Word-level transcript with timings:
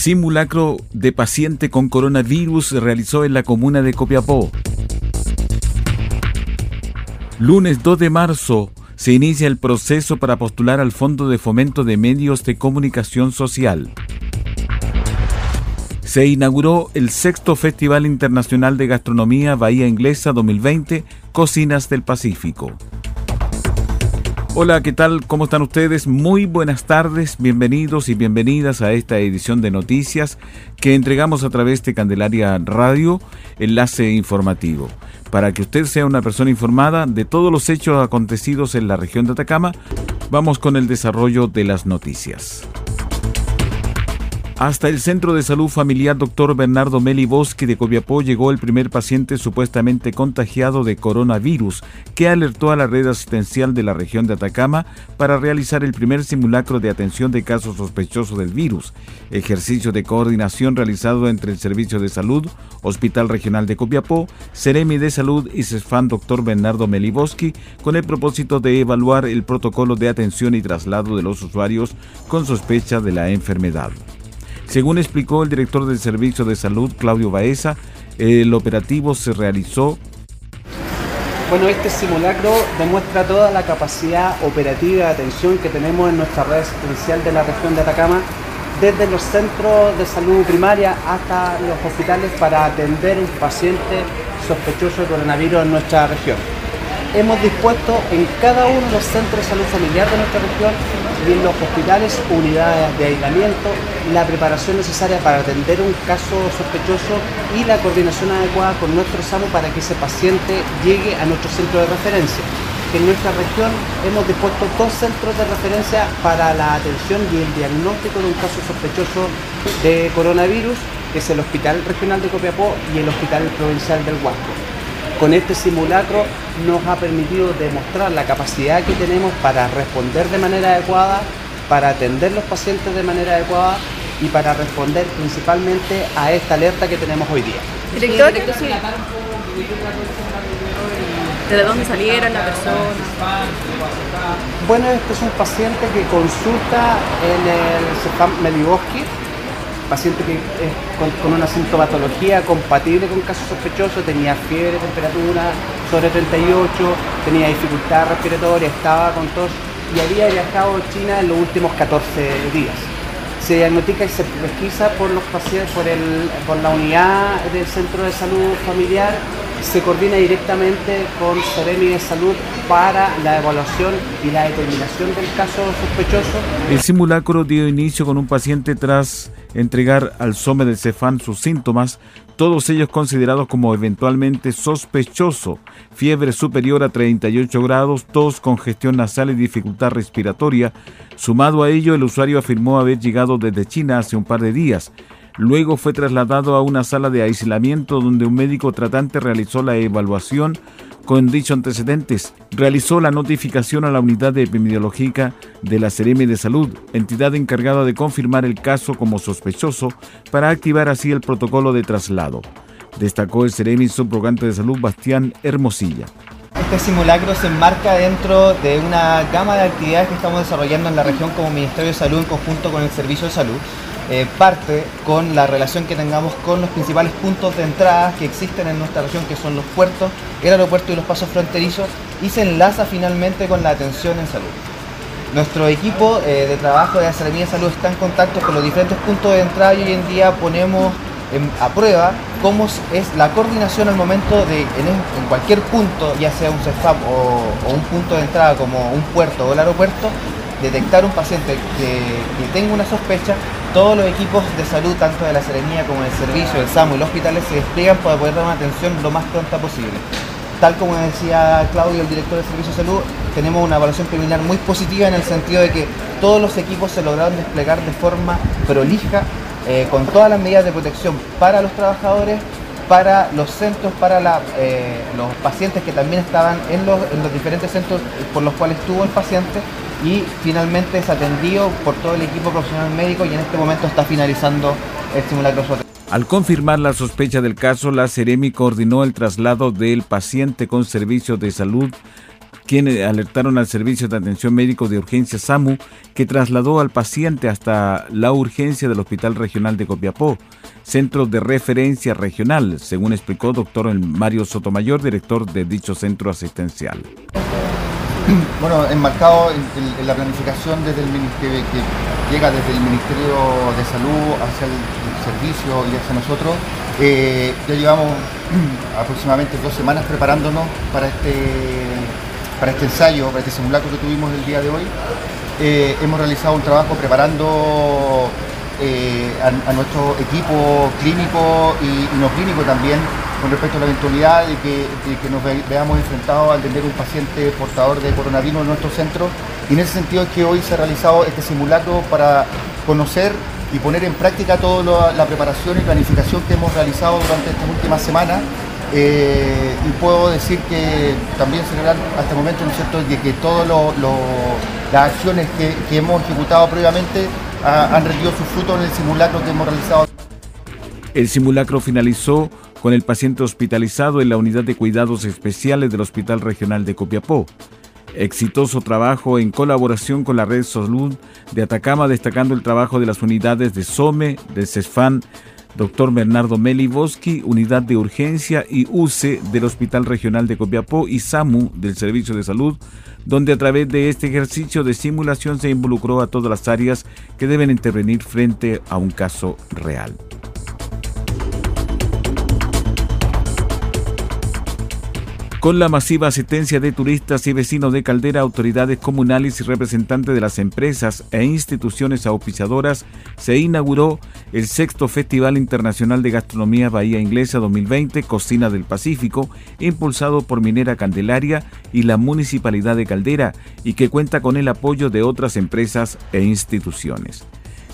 Simulacro 0.00 0.78
de 0.94 1.12
paciente 1.12 1.68
con 1.68 1.90
coronavirus 1.90 2.68
se 2.68 2.80
realizó 2.80 3.26
en 3.26 3.34
la 3.34 3.42
comuna 3.42 3.82
de 3.82 3.92
Copiapó. 3.92 4.50
Lunes 7.38 7.82
2 7.82 7.98
de 7.98 8.08
marzo 8.08 8.72
se 8.96 9.12
inicia 9.12 9.46
el 9.46 9.58
proceso 9.58 10.16
para 10.16 10.38
postular 10.38 10.80
al 10.80 10.92
Fondo 10.92 11.28
de 11.28 11.36
Fomento 11.36 11.84
de 11.84 11.98
Medios 11.98 12.44
de 12.44 12.56
Comunicación 12.56 13.30
Social. 13.32 13.90
Se 16.00 16.24
inauguró 16.24 16.90
el 16.94 17.10
sexto 17.10 17.54
Festival 17.54 18.06
Internacional 18.06 18.78
de 18.78 18.86
Gastronomía 18.86 19.54
Bahía 19.54 19.86
Inglesa 19.86 20.32
2020, 20.32 21.04
Cocinas 21.32 21.90
del 21.90 22.02
Pacífico. 22.02 22.72
Hola, 24.56 24.82
¿qué 24.82 24.92
tal? 24.92 25.24
¿Cómo 25.28 25.44
están 25.44 25.62
ustedes? 25.62 26.08
Muy 26.08 26.44
buenas 26.44 26.84
tardes, 26.84 27.36
bienvenidos 27.38 28.08
y 28.08 28.14
bienvenidas 28.14 28.82
a 28.82 28.92
esta 28.92 29.18
edición 29.18 29.60
de 29.60 29.70
noticias 29.70 30.38
que 30.76 30.96
entregamos 30.96 31.44
a 31.44 31.50
través 31.50 31.84
de 31.84 31.94
Candelaria 31.94 32.58
Radio, 32.58 33.20
enlace 33.60 34.10
informativo. 34.10 34.88
Para 35.30 35.52
que 35.52 35.62
usted 35.62 35.84
sea 35.84 36.04
una 36.04 36.20
persona 36.20 36.50
informada 36.50 37.06
de 37.06 37.24
todos 37.24 37.52
los 37.52 37.68
hechos 37.68 38.04
acontecidos 38.04 38.74
en 38.74 38.88
la 38.88 38.96
región 38.96 39.24
de 39.24 39.32
Atacama, 39.32 39.70
vamos 40.30 40.58
con 40.58 40.76
el 40.76 40.88
desarrollo 40.88 41.46
de 41.46 41.62
las 41.62 41.86
noticias. 41.86 42.66
Hasta 44.60 44.90
el 44.90 45.00
Centro 45.00 45.32
de 45.32 45.42
Salud 45.42 45.68
Familiar 45.68 46.18
Dr. 46.18 46.54
Bernardo 46.54 47.00
Meli 47.00 47.24
Bosque 47.24 47.66
de 47.66 47.78
Copiapó 47.78 48.20
llegó 48.20 48.50
el 48.50 48.58
primer 48.58 48.90
paciente 48.90 49.38
supuestamente 49.38 50.12
contagiado 50.12 50.84
de 50.84 50.96
coronavirus 50.96 51.82
que 52.14 52.28
alertó 52.28 52.70
a 52.70 52.76
la 52.76 52.86
red 52.86 53.06
asistencial 53.06 53.72
de 53.72 53.82
la 53.82 53.94
región 53.94 54.26
de 54.26 54.34
Atacama 54.34 54.84
para 55.16 55.38
realizar 55.38 55.82
el 55.82 55.94
primer 55.94 56.24
simulacro 56.24 56.78
de 56.78 56.90
atención 56.90 57.32
de 57.32 57.42
casos 57.42 57.78
sospechosos 57.78 58.36
del 58.36 58.52
virus, 58.52 58.92
ejercicio 59.30 59.92
de 59.92 60.02
coordinación 60.02 60.76
realizado 60.76 61.30
entre 61.30 61.52
el 61.52 61.58
Servicio 61.58 61.98
de 61.98 62.10
Salud, 62.10 62.46
Hospital 62.82 63.30
Regional 63.30 63.64
de 63.64 63.76
Copiapó, 63.76 64.28
Ceremi 64.52 64.98
de 64.98 65.10
Salud 65.10 65.48
y 65.54 65.62
CESFAN 65.62 66.08
Dr. 66.08 66.44
Bernardo 66.44 66.86
Meli 66.86 67.10
Bosque 67.10 67.54
con 67.82 67.96
el 67.96 68.04
propósito 68.04 68.60
de 68.60 68.80
evaluar 68.80 69.24
el 69.24 69.42
protocolo 69.42 69.96
de 69.96 70.10
atención 70.10 70.54
y 70.54 70.60
traslado 70.60 71.16
de 71.16 71.22
los 71.22 71.40
usuarios 71.40 71.92
con 72.28 72.44
sospecha 72.44 73.00
de 73.00 73.12
la 73.12 73.30
enfermedad. 73.30 73.90
Según 74.70 74.98
explicó 74.98 75.42
el 75.42 75.48
director 75.48 75.84
del 75.84 75.98
Servicio 75.98 76.44
de 76.44 76.54
Salud, 76.54 76.92
Claudio 76.96 77.28
Baeza, 77.28 77.76
el 78.18 78.54
operativo 78.54 79.16
se 79.16 79.32
realizó 79.32 79.98
bueno, 81.50 81.66
este 81.66 81.90
simulacro 81.90 82.52
demuestra 82.78 83.24
toda 83.24 83.50
la 83.50 83.64
capacidad 83.64 84.36
operativa 84.44 85.06
de 85.06 85.10
atención 85.10 85.58
que 85.58 85.68
tenemos 85.68 86.08
en 86.08 86.18
nuestra 86.18 86.44
red 86.44 86.60
asistencial 86.60 87.24
de 87.24 87.32
la 87.32 87.42
región 87.42 87.74
de 87.74 87.80
Atacama, 87.80 88.20
desde 88.80 89.10
los 89.10 89.20
centros 89.20 89.98
de 89.98 90.06
salud 90.06 90.44
primaria 90.44 90.94
hasta 91.04 91.58
los 91.66 91.76
hospitales 91.84 92.30
para 92.38 92.66
atender 92.66 93.18
un 93.18 93.26
paciente 93.40 94.04
sospechoso 94.46 95.02
de 95.02 95.08
coronavirus 95.08 95.62
en 95.62 95.72
nuestra 95.72 96.06
región. 96.06 96.36
Hemos 97.16 97.42
dispuesto 97.42 97.98
en 98.12 98.24
cada 98.40 98.68
uno 98.68 98.86
de 98.86 98.92
los 98.92 99.02
centros 99.02 99.42
de 99.42 99.50
salud 99.50 99.64
familiar 99.64 100.08
de 100.08 100.16
nuestra 100.18 100.38
región 100.38 100.70
y 101.26 101.32
en 101.32 101.44
los 101.44 101.54
hospitales 101.60 102.18
unidades 102.30 102.98
de 102.98 103.06
aislamiento, 103.06 103.68
la 104.12 104.24
preparación 104.24 104.76
necesaria 104.76 105.18
para 105.18 105.40
atender 105.40 105.80
un 105.80 105.94
caso 106.06 106.36
sospechoso 106.56 107.20
y 107.58 107.64
la 107.64 107.76
coordinación 107.78 108.30
adecuada 108.30 108.72
con 108.80 108.94
nuestro 108.94 109.22
SAMU 109.22 109.46
para 109.46 109.68
que 109.72 109.80
ese 109.80 109.94
paciente 109.96 110.62
llegue 110.84 111.14
a 111.16 111.26
nuestro 111.26 111.50
centro 111.50 111.80
de 111.80 111.86
referencia. 111.86 112.44
En 112.94 113.06
nuestra 113.06 113.30
región 113.30 113.70
hemos 114.04 114.26
dispuesto 114.26 114.66
dos 114.76 114.92
centros 114.92 115.36
de 115.38 115.44
referencia 115.44 116.08
para 116.22 116.54
la 116.54 116.74
atención 116.74 117.20
y 117.32 117.36
el 117.42 117.54
diagnóstico 117.54 118.18
de 118.18 118.26
un 118.26 118.34
caso 118.34 118.58
sospechoso 118.66 119.28
de 119.82 120.10
coronavirus, 120.14 120.78
que 121.12 121.18
es 121.20 121.30
el 121.30 121.40
Hospital 121.40 121.84
Regional 121.86 122.20
de 122.20 122.28
Copiapó 122.28 122.74
y 122.94 122.98
el 122.98 123.08
Hospital 123.08 123.44
Provincial 123.58 124.04
del 124.04 124.14
Huasco 124.24 124.59
con 125.20 125.32
este 125.34 125.54
simulacro 125.54 126.24
nos 126.66 126.84
ha 126.86 126.96
permitido 126.96 127.52
demostrar 127.52 128.10
la 128.10 128.24
capacidad 128.24 128.82
que 128.82 128.94
tenemos 128.94 129.30
para 129.42 129.68
responder 129.68 130.26
de 130.30 130.38
manera 130.38 130.76
adecuada, 130.76 131.20
para 131.68 131.90
atender 131.90 132.32
los 132.32 132.42
pacientes 132.44 132.94
de 132.94 133.02
manera 133.02 133.34
adecuada 133.34 133.76
y 134.22 134.28
para 134.28 134.54
responder 134.54 135.04
principalmente 135.18 136.06
a 136.16 136.32
esta 136.32 136.54
alerta 136.54 136.88
que 136.88 136.96
tenemos 136.96 137.28
hoy 137.30 137.42
día. 137.42 137.60
Director, 137.94 138.32
¿de 141.50 141.64
dónde 141.64 141.84
salieron 141.84 142.32
la 142.32 142.46
persona? 142.46 142.78
Bueno, 144.66 144.88
este 144.88 145.12
es 145.12 145.20
un 145.20 145.28
paciente 145.30 145.86
que 145.92 146.02
consulta 146.04 146.96
en 147.22 147.46
el 147.46 147.84
CEPAM 148.02 148.40
Meliboski 148.42 149.04
paciente 149.90 150.22
que 150.22 150.34
es 150.34 150.72
con, 151.20 151.32
una 151.32 151.48
sintomatología 151.48 152.42
compatible 152.42 153.08
con 153.08 153.20
casos 153.22 153.48
sospechosos, 153.48 154.04
tenía 154.06 154.36
fiebre, 154.48 154.78
temperatura 154.78 155.50
sobre 155.90 156.08
38, 156.08 156.70
tenía 157.24 157.48
dificultad 157.48 158.08
respiratoria, 158.08 158.68
estaba 158.68 159.12
con 159.12 159.26
tos 159.34 159.50
y 159.94 159.98
había 159.98 160.28
viajado 160.28 160.76
a 160.76 160.92
China 160.94 161.20
en 161.20 161.28
los 161.28 161.38
últimos 161.38 161.72
14 161.72 162.06
días. 162.54 162.76
Se 163.44 163.56
diagnostica 163.56 164.04
y 164.04 164.08
se 164.08 164.22
pesquisa 164.22 164.90
por 164.90 165.10
los 165.10 165.24
pacientes, 165.24 165.72
por, 165.72 165.86
el, 165.88 166.30
por 166.46 166.56
la 166.58 166.68
unidad 166.70 167.42
del 167.52 167.66
centro 167.66 168.04
de 168.04 168.12
salud 168.12 168.54
familiar, 168.64 169.12
se 169.62 169.80
coordina 169.82 170.16
directamente 170.16 171.04
con 171.18 171.38
Seremi 171.54 171.86
de 171.86 171.98
Salud 171.98 172.34
para 172.68 173.16
la 173.18 173.38
evaluación 173.38 173.94
y 174.26 174.30
la 174.30 174.44
determinación 174.44 175.14
del 175.14 175.26
caso 175.36 175.62
sospechoso. 175.80 176.38
El 176.70 176.80
simulacro 176.80 177.44
dio 177.44 177.68
inicio 177.68 178.06
con 178.06 178.18
un 178.18 178.26
paciente 178.26 178.74
tras 178.74 179.30
entregar 179.54 180.14
al 180.18 180.34
SOME 180.34 180.64
del 180.64 180.76
CEFAN 180.76 181.20
sus 181.20 181.40
síntomas, 181.40 181.98
todos 182.36 182.70
ellos 182.70 182.88
considerados 182.88 183.48
como 183.48 183.74
eventualmente 183.74 184.52
sospechoso, 184.52 185.58
fiebre 185.94 186.32
superior 186.32 186.82
a 186.82 186.88
38 186.88 187.62
grados, 187.62 188.06
tos, 188.06 188.40
congestión 188.40 188.96
nasal 188.96 189.30
y 189.30 189.34
dificultad 189.34 189.90
respiratoria. 189.90 190.72
Sumado 191.16 191.62
a 191.62 191.68
ello, 191.68 191.94
el 191.94 192.02
usuario 192.02 192.38
afirmó 192.38 192.80
haber 192.80 192.98
llegado 192.98 193.36
desde 193.36 193.66
China 193.66 193.98
hace 193.98 194.16
un 194.16 194.24
par 194.24 194.40
de 194.40 194.52
días. 194.52 194.90
Luego 195.36 195.76
fue 195.76 195.92
trasladado 195.92 196.54
a 196.54 196.62
una 196.62 196.84
sala 196.84 197.10
de 197.10 197.22
aislamiento 197.22 198.00
donde 198.00 198.26
un 198.26 198.34
médico 198.34 198.72
tratante 198.72 199.20
realizó 199.20 199.62
la 199.62 199.76
evaluación 199.76 200.58
con 201.04 201.28
dichos 201.28 201.56
antecedentes, 201.56 202.34
realizó 202.50 203.00
la 203.00 203.10
notificación 203.10 203.84
a 203.84 203.90
la 203.90 204.00
unidad 204.00 204.36
epidemiológica 204.36 205.32
de 205.62 205.80
la 205.80 205.90
Seremi 205.90 206.26
de 206.26 206.36
Salud, 206.36 206.68
entidad 206.92 207.34
encargada 207.34 207.84
de 207.84 207.94
confirmar 207.94 208.44
el 208.44 208.54
caso 208.54 208.94
como 208.94 209.18
sospechoso 209.18 209.88
para 210.30 210.50
activar 210.50 210.88
así 210.88 211.10
el 211.10 211.20
protocolo 211.20 211.72
de 211.72 211.82
traslado. 211.82 212.42
Destacó 212.98 213.44
el 213.44 213.52
Seremi 213.52 213.88
subrogante 213.88 214.46
de 214.46 214.52
salud 214.52 214.78
Bastián 214.80 215.32
Hermosilla. 215.42 216.06
Este 216.54 216.78
simulacro 216.78 217.34
se 217.34 217.46
enmarca 217.46 217.94
dentro 217.94 218.54
de 218.54 218.78
una 218.78 219.22
gama 219.32 219.56
de 219.56 219.62
actividades 219.62 220.08
que 220.08 220.14
estamos 220.14 220.40
desarrollando 220.40 220.88
en 220.88 220.96
la 220.96 221.02
región 221.02 221.30
como 221.30 221.50
Ministerio 221.50 221.86
de 221.86 221.94
Salud 221.94 222.18
en 222.18 222.24
conjunto 222.24 222.70
con 222.70 222.82
el 222.82 222.90
Servicio 222.90 223.26
de 223.26 223.32
Salud 223.32 223.56
eh, 224.10 224.26
parte 224.38 224.84
con 225.06 225.34
la 225.34 225.46
relación 225.46 225.84
que 225.84 225.96
tengamos 225.96 226.34
con 226.44 226.60
los 226.60 226.70
principales 226.70 227.12
puntos 227.22 227.56
de 227.56 227.62
entrada 227.62 228.12
que 228.18 228.24
existen 228.24 228.66
en 228.68 228.78
nuestra 228.78 229.02
región, 229.02 229.24
que 229.26 229.36
son 229.36 229.56
los 229.56 229.64
puertos, 229.76 230.10
el 230.42 230.50
aeropuerto 230.50 230.92
y 230.92 230.96
los 230.96 231.04
pasos 231.04 231.28
fronterizos, 231.28 231.86
y 232.20 232.28
se 232.28 232.42
enlaza 232.42 232.84
finalmente 232.84 233.46
con 233.46 233.62
la 233.62 233.70
atención 233.70 234.18
en 234.18 234.26
salud. 234.26 234.50
Nuestro 235.34 235.68
equipo 235.68 236.20
eh, 236.26 236.46
de 236.48 236.56
trabajo 236.56 236.98
de 236.98 237.06
Asesoría 237.06 237.44
de 237.44 237.50
Salud 237.50 237.68
está 237.68 237.88
en 237.88 237.94
contacto 237.94 238.40
con 238.40 238.54
los 238.54 238.64
diferentes 238.64 238.98
puntos 238.98 239.32
de 239.32 239.40
entrada 239.40 239.74
y 239.74 239.82
hoy 239.84 239.92
en 239.92 240.08
día 240.08 240.32
ponemos 240.32 240.92
aprueba 241.60 242.12
cómo 242.42 242.66
es 242.92 243.14
la 243.16 243.28
coordinación 243.30 243.88
al 243.88 243.94
momento 243.94 244.44
de, 244.46 244.62
en, 244.62 245.28
cualquier 245.28 245.60
punto, 245.60 246.14
ya 246.18 246.30
sea 246.32 246.50
un 246.50 246.58
CEFAP 246.58 246.96
o, 247.08 247.72
un 247.72 247.80
punto 247.82 248.16
de 248.16 248.22
entrada 248.22 248.54
como 248.56 248.92
un 248.92 249.02
puerto 249.14 249.46
o 249.46 249.52
el 249.52 249.58
aeropuerto, 249.58 250.08
detectar 250.62 251.04
un 251.04 251.10
paciente 251.12 251.56
que, 251.78 252.50
tenga 252.52 252.74
una 252.74 252.84
sospecha, 252.84 253.34
todos 253.72 253.96
los 253.96 254.06
equipos 254.06 254.42
de 254.56 254.64
salud, 254.64 254.94
tanto 254.98 255.24
de 255.24 255.32
la 255.32 255.42
Serenía 255.42 255.86
como 255.86 256.02
del 256.02 256.12
servicio, 256.12 256.60
el 256.60 256.68
SAMU 256.68 256.96
y 256.96 256.98
los 256.98 257.08
hospitales, 257.08 257.44
se 257.48 257.56
despliegan 257.56 257.96
para 257.98 258.16
poder 258.16 258.34
dar 258.34 258.44
una 258.44 258.54
atención 258.54 258.92
lo 259.02 259.10
más 259.10 259.24
pronta 259.24 259.58
posible. 259.58 259.92
Tal 260.60 260.76
como 260.76 260.94
decía 260.96 261.66
Claudio, 261.72 262.02
el 262.02 262.08
director 262.08 262.36
del 262.36 262.44
Servicio 262.44 262.72
de 262.72 262.76
Salud, 262.76 263.00
tenemos 263.34 263.64
una 263.64 263.76
evaluación 263.76 264.06
preliminar 264.08 264.40
muy 264.40 264.56
positiva 264.58 265.08
en 265.08 265.14
el 265.14 265.22
sentido 265.22 265.62
de 265.62 265.70
que 265.70 265.86
todos 266.20 266.40
los 266.40 266.56
equipos 266.58 266.90
se 266.90 267.02
lograron 267.02 267.36
desplegar 267.36 267.80
de 267.80 267.92
forma 267.92 268.38
prolija, 268.66 269.22
eh, 269.66 269.86
con 269.90 270.04
todas 270.06 270.28
las 270.28 270.40
medidas 270.40 270.64
de 270.64 270.72
protección 270.72 271.14
para 271.38 271.62
los 271.62 271.70
trabajadores, 271.72 272.40
para 272.88 273.30
los 273.36 273.50
centros, 273.50 273.92
para 274.00 274.40
eh, 274.58 275.00
los 275.16 275.32
pacientes 275.42 275.82
que 275.82 275.92
también 275.92 276.22
estaban 276.22 276.58
en 276.70 276.84
los, 276.84 276.98
en 277.12 277.22
los 277.22 277.32
diferentes 277.32 277.70
centros 277.70 278.00
por 278.34 278.42
los 278.42 278.52
cuales 278.54 278.76
estuvo 278.78 279.04
el 279.04 279.10
paciente 279.10 279.60
y 280.04 280.24
finalmente 280.42 280.98
es 280.98 281.08
atendido 281.08 281.68
por 281.84 281.94
todo 281.96 282.14
el 282.14 282.22
equipo 282.22 282.50
profesional 282.50 282.90
médico 282.94 283.24
y 283.24 283.34
en 283.34 283.40
este 283.40 283.56
momento 283.56 283.86
está 283.86 284.04
finalizando 284.04 284.74
el 285.14 285.22
simulacro 285.24 285.62
al 286.10 286.26
confirmar 286.26 286.80
la 286.80 286.92
sospecha 286.92 287.40
del 287.40 287.54
caso, 287.54 287.92
la 287.92 288.08
Ceremi 288.08 288.50
coordinó 288.50 289.04
el 289.04 289.14
traslado 289.14 289.70
del 289.70 290.02
paciente 290.02 290.66
con 290.66 290.84
servicios 290.84 291.38
de 291.38 291.52
salud, 291.52 291.88
quienes 292.66 293.06
alertaron 293.06 293.58
al 293.58 293.68
Servicio 293.68 294.08
de 294.08 294.16
Atención 294.16 294.52
Médico 294.52 294.88
de 294.88 294.98
Urgencia 294.98 295.38
SAMU, 295.38 295.76
que 296.12 296.26
trasladó 296.26 296.80
al 296.80 296.90
paciente 296.90 297.48
hasta 297.48 298.06
la 298.10 298.32
urgencia 298.32 298.88
del 298.88 298.98
Hospital 298.98 299.36
Regional 299.36 299.76
de 299.76 299.86
Copiapó, 299.86 300.36
centro 300.82 301.26
de 301.26 301.38
referencia 301.38 302.12
regional, 302.12 302.80
según 302.80 303.12
explicó 303.12 303.52
doctor 303.52 303.94
Mario 303.94 304.44
Sotomayor, 304.44 305.02
director 305.02 305.46
de 305.46 305.64
dicho 305.64 305.94
centro 305.94 306.28
asistencial. 306.28 307.00
Bueno, 308.60 308.86
enmarcado 308.90 309.50
en, 309.50 310.06
la 310.06 310.14
planificación 310.14 310.84
desde 310.84 311.02
el 311.02 311.08
Ministerio, 311.08 311.60
que 311.72 312.34
llega 312.34 312.50
desde 312.50 312.70
el 312.72 312.80
Ministerio 312.80 313.36
de 313.76 313.84
Salud 313.84 314.36
hacia 314.36 314.66
el, 314.66 314.76
servicio 315.20 315.84
y 315.92 315.96
hacia 315.96 316.14
nosotros, 316.14 316.54
eh, 316.98 317.52
ya 317.68 317.74
llevamos 317.74 318.08
aproximadamente 318.98 319.58
dos 319.62 319.74
semanas 319.74 320.04
preparándonos 320.06 320.64
para 320.92 321.08
este, 321.08 321.34
para 322.58 322.72
este 322.72 322.86
ensayo, 322.86 323.26
para 323.26 323.40
este 323.40 323.50
simulacro 323.50 323.90
que 323.90 323.98
tuvimos 323.98 324.32
el 324.32 324.44
día 324.46 324.62
de 324.62 324.70
hoy. 324.70 324.82
Eh, 325.60 325.94
hemos 326.02 326.18
realizado 326.18 326.54
un 326.54 326.62
trabajo 326.62 326.94
preparando 326.94 328.30
eh, 328.80 329.28
a, 329.44 329.72
nuestro 329.74 330.16
equipo 330.18 330.88
clínico 331.02 331.76
y, 331.82 332.16
no 332.16 332.28
clínico 332.32 332.62
también 332.62 332.98
con 333.40 333.50
respecto 333.50 333.78
a 333.78 333.80
la 333.80 333.86
eventualidad 333.86 334.46
de 334.46 334.54
que, 334.56 335.30
nos 335.30 335.42
veamos 335.68 335.98
enfrentados 335.98 336.52
al 336.52 336.60
tener 336.60 336.82
un 336.82 336.90
paciente 336.92 337.50
portador 337.52 338.00
de 338.00 338.10
coronavirus 338.12 338.60
en 338.62 338.66
nuestro 338.66 338.90
centro. 338.90 339.28
Y 339.68 339.74
en 339.74 339.80
ese 339.80 339.94
sentido 339.94 340.24
es 340.24 340.28
que 340.30 340.44
hoy 340.44 340.60
se 340.60 340.74
ha 340.74 340.76
realizado 340.76 341.24
este 341.24 341.40
simulacro 341.40 342.02
para 342.10 342.44
conocer 342.86 343.32
y 343.72 343.78
poner 343.78 344.04
en 344.04 344.12
práctica 344.14 344.56
toda 344.56 345.12
la 345.12 345.24
preparación 345.26 345.78
y 345.78 345.80
planificación 345.80 346.42
que 346.42 346.54
hemos 346.54 346.74
realizado 346.74 347.18
durante 347.20 347.50
estas 347.50 347.68
últimas 347.68 348.02
semanas. 348.02 348.40
Eh, 348.92 349.76
y 349.88 350.00
puedo 350.00 350.30
decir 350.30 350.58
que 350.68 351.14
también 351.38 351.64
celebrar 351.64 351.94
hasta 352.18 352.30
el 352.30 352.36
momento, 352.36 352.64
¿no 352.64 352.70
es 352.70 352.76
cierto?, 352.76 353.02
de 353.02 353.18
que 353.18 353.32
todas 353.34 353.68
las 354.92 355.12
acciones 355.12 355.46
que, 355.56 355.96
hemos 355.96 356.20
ejecutado 356.22 356.68
previamente 356.68 357.26
han 357.64 358.04
rendido 358.04 358.32
su 358.32 358.42
fruto 358.44 358.76
en 358.76 358.82
el 358.82 358.90
simulacro 358.90 359.42
que 359.44 359.50
hemos 359.50 359.68
realizado. 359.68 360.08
El 361.14 361.28
simulacro 361.28 361.80
finalizó 361.80 362.50
con 362.80 362.92
el 362.92 363.02
paciente 363.02 363.42
hospitalizado 363.42 364.20
en 364.20 364.28
la 364.28 364.36
unidad 364.36 364.64
de 364.64 364.74
cuidados 364.74 365.24
especiales 365.24 365.90
del 365.90 366.00
Hospital 366.00 366.40
Regional 366.40 366.84
de 366.84 366.94
Copiapó. 366.94 367.46
Exitoso 368.14 368.80
trabajo 368.80 369.38
en 369.38 369.50
colaboración 369.50 370.24
con 370.24 370.36
la 370.36 370.44
Red 370.44 370.64
Salud 370.64 371.14
de 371.52 371.62
Atacama, 371.62 372.08
destacando 372.08 372.54
el 372.54 372.62
trabajo 372.62 372.98
de 372.98 373.06
las 373.06 373.22
unidades 373.22 373.74
de 373.74 373.84
SOME, 373.84 374.36
de 374.54 374.66
CESFAN, 374.66 375.20
Dr. 375.76 376.12
Bernardo 376.12 376.58
Meliboski, 376.58 377.42
Unidad 377.44 377.82
de 377.82 377.96
Urgencia 377.96 378.64
y 378.68 378.86
UCE 378.90 379.40
del 379.52 379.64
Hospital 379.64 380.04
Regional 380.04 380.48
de 380.48 380.56
Copiapó 380.56 381.06
y 381.06 381.20
SAMU 381.20 381.70
del 381.74 381.96
Servicio 381.96 382.34
de 382.34 382.42
Salud, 382.42 382.76
donde 383.24 383.52
a 383.52 383.58
través 383.58 383.88
de 383.88 384.08
este 384.08 384.26
ejercicio 384.26 384.82
de 384.82 384.94
simulación 384.94 385.60
se 385.60 385.70
involucró 385.70 386.20
a 386.20 386.26
todas 386.26 386.50
las 386.50 386.66
áreas 386.66 387.06
que 387.38 387.46
deben 387.46 387.70
intervenir 387.70 388.22
frente 388.24 388.82
a 388.88 388.96
un 388.96 389.10
caso 389.10 389.56
real. 389.70 390.16
Con 395.60 395.78
la 395.78 395.90
masiva 395.90 396.26
asistencia 396.26 396.80
de 396.80 396.90
turistas 396.90 397.46
y 397.46 397.52
vecinos 397.52 397.92
de 397.92 398.02
Caldera, 398.02 398.40
autoridades 398.40 398.96
comunales 398.96 399.60
y 399.60 399.64
representantes 399.64 400.34
de 400.34 400.40
las 400.40 400.58
empresas 400.58 401.24
e 401.32 401.44
instituciones 401.44 402.24
auspiciadoras, 402.24 403.04
se 403.36 403.58
inauguró 403.58 404.18
el 404.54 404.66
sexto 404.66 405.06
Festival 405.06 405.58
Internacional 405.58 406.22
de 406.22 406.30
Gastronomía 406.30 406.88
Bahía 406.88 407.20
Inglesa 407.20 407.58
2020 407.58 408.22
Cocina 408.22 408.70
del 408.70 408.84
Pacífico, 408.84 409.50
impulsado 409.78 410.40
por 410.40 410.62
Minera 410.62 410.96
Candelaria 410.96 411.62
y 411.92 412.04
la 412.04 412.16
Municipalidad 412.16 412.96
de 412.96 413.04
Caldera, 413.04 413.52
y 413.84 413.92
que 413.92 414.08
cuenta 414.08 414.40
con 414.40 414.56
el 414.56 414.66
apoyo 414.66 415.10
de 415.10 415.22
otras 415.22 415.58
empresas 415.58 416.16
e 416.32 416.40
instituciones. 416.40 417.44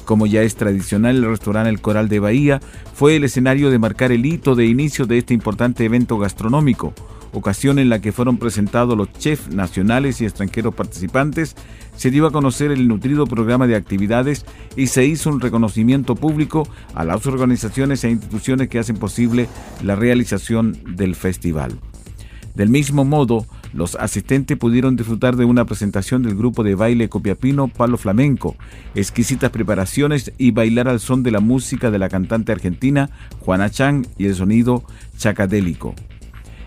Como 0.05 0.29
ya 0.29 0.43
es 0.43 0.55
tradicional, 0.55 1.17
el 1.17 1.29
restaurante 1.29 1.71
El 1.71 1.81
Coral 1.81 2.09
de 2.09 2.21
Bahía 2.21 2.61
fue 2.95 3.17
el 3.17 3.25
escenario 3.25 3.71
de 3.71 3.81
marcar 3.81 4.13
el 4.13 4.25
hito 4.25 4.55
de 4.55 4.67
inicio 4.67 5.07
de 5.07 5.19
este 5.19 5.35
importante 5.35 5.85
evento 5.85 6.17
gastronómico 6.17 6.95
ocasión 7.37 7.79
en 7.79 7.91
la 7.91 8.01
que 8.01 8.13
fueron 8.13 8.39
presentados 8.39 8.97
los 8.97 9.13
chefs 9.13 9.49
nacionales 9.49 10.21
y 10.21 10.25
extranjeros 10.25 10.75
participantes, 10.75 11.55
se 11.95 12.11
dio 12.11 12.27
a 12.27 12.33
conocer 12.33 12.71
el 12.71 12.89
nutrido 12.89 13.27
programa 13.27 13.67
de 13.67 13.77
actividades 13.77 14.47
y 14.77 14.87
se 14.87 15.05
hizo 15.05 15.31
un 15.31 15.41
reconocimiento 15.41 16.15
público 16.15 16.67
a 16.95 17.05
las 17.05 17.27
organizaciones 17.27 18.05
e 18.05 18.11
instituciones 18.11 18.69
que 18.69 18.79
hacen 18.79 18.97
posible 18.97 19.49
la 19.83 19.97
realización 19.97 20.79
del 20.97 21.15
festival. 21.15 21.79
Del 22.55 22.71
mismo 22.71 23.05
modo, 23.05 23.45
los 23.75 23.97
asistentes 23.97 24.57
pudieron 24.57 24.97
disfrutar 24.97 25.37
de 25.37 25.45
una 25.45 25.67
presentación 25.67 26.23
del 26.23 26.37
grupo 26.37 26.65
de 26.65 26.75
baile 26.75 27.11
copiapino 27.11 27.69
Palo 27.69 27.99
Flamenco, 27.99 28.57
exquisitas 28.95 29.51
preparaciones 29.51 30.33
y 30.39 30.53
bailar 30.53 30.89
al 30.89 31.01
son 31.01 31.23
de 31.23 31.33
la 31.33 31.41
música 31.41 31.91
de 31.91 31.99
la 31.99 32.09
cantante 32.09 32.53
argentina 32.53 33.11
Juana 33.41 33.69
Chang 33.69 34.07
y 34.17 34.25
el 34.25 34.35
sonido 34.35 34.85
chacadélico. 35.19 35.95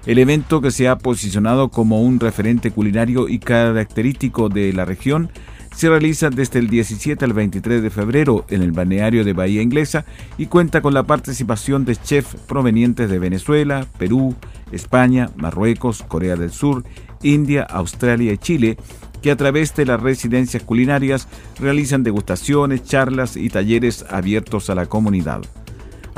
El 0.05 0.17
evento 0.17 0.61
que 0.61 0.71
se 0.71 0.87
ha 0.87 0.97
posicionado 0.97 1.69
como 1.69 2.01
un 2.01 2.19
referente 2.19 2.71
culinario 2.71 3.27
y 3.27 3.39
característico 3.39 4.49
de 4.49 4.71
la 4.73 4.85
región 4.85 5.29
se 5.75 5.89
realiza 5.89 6.29
desde 6.29 6.59
el 6.59 6.67
17 6.67 7.23
al 7.23 7.33
23 7.33 7.83
de 7.83 7.89
febrero 7.89 8.45
en 8.49 8.61
el 8.61 8.71
balneario 8.71 9.23
de 9.23 9.33
Bahía 9.33 9.61
Inglesa 9.61 10.05
y 10.37 10.47
cuenta 10.47 10.81
con 10.81 10.93
la 10.93 11.03
participación 11.03 11.85
de 11.85 11.95
chefs 11.95 12.35
provenientes 12.47 13.09
de 13.09 13.19
Venezuela, 13.19 13.85
Perú, 13.97 14.35
España, 14.71 15.29
Marruecos, 15.35 16.03
Corea 16.07 16.35
del 16.35 16.51
Sur, 16.51 16.83
India, 17.21 17.63
Australia 17.63 18.33
y 18.33 18.37
Chile, 18.37 18.77
que 19.21 19.31
a 19.31 19.35
través 19.35 19.75
de 19.75 19.85
las 19.85 20.01
residencias 20.01 20.63
culinarias 20.63 21.27
realizan 21.59 22.03
degustaciones, 22.03 22.83
charlas 22.83 23.37
y 23.37 23.49
talleres 23.49 24.05
abiertos 24.09 24.69
a 24.69 24.75
la 24.75 24.85
comunidad. 24.85 25.41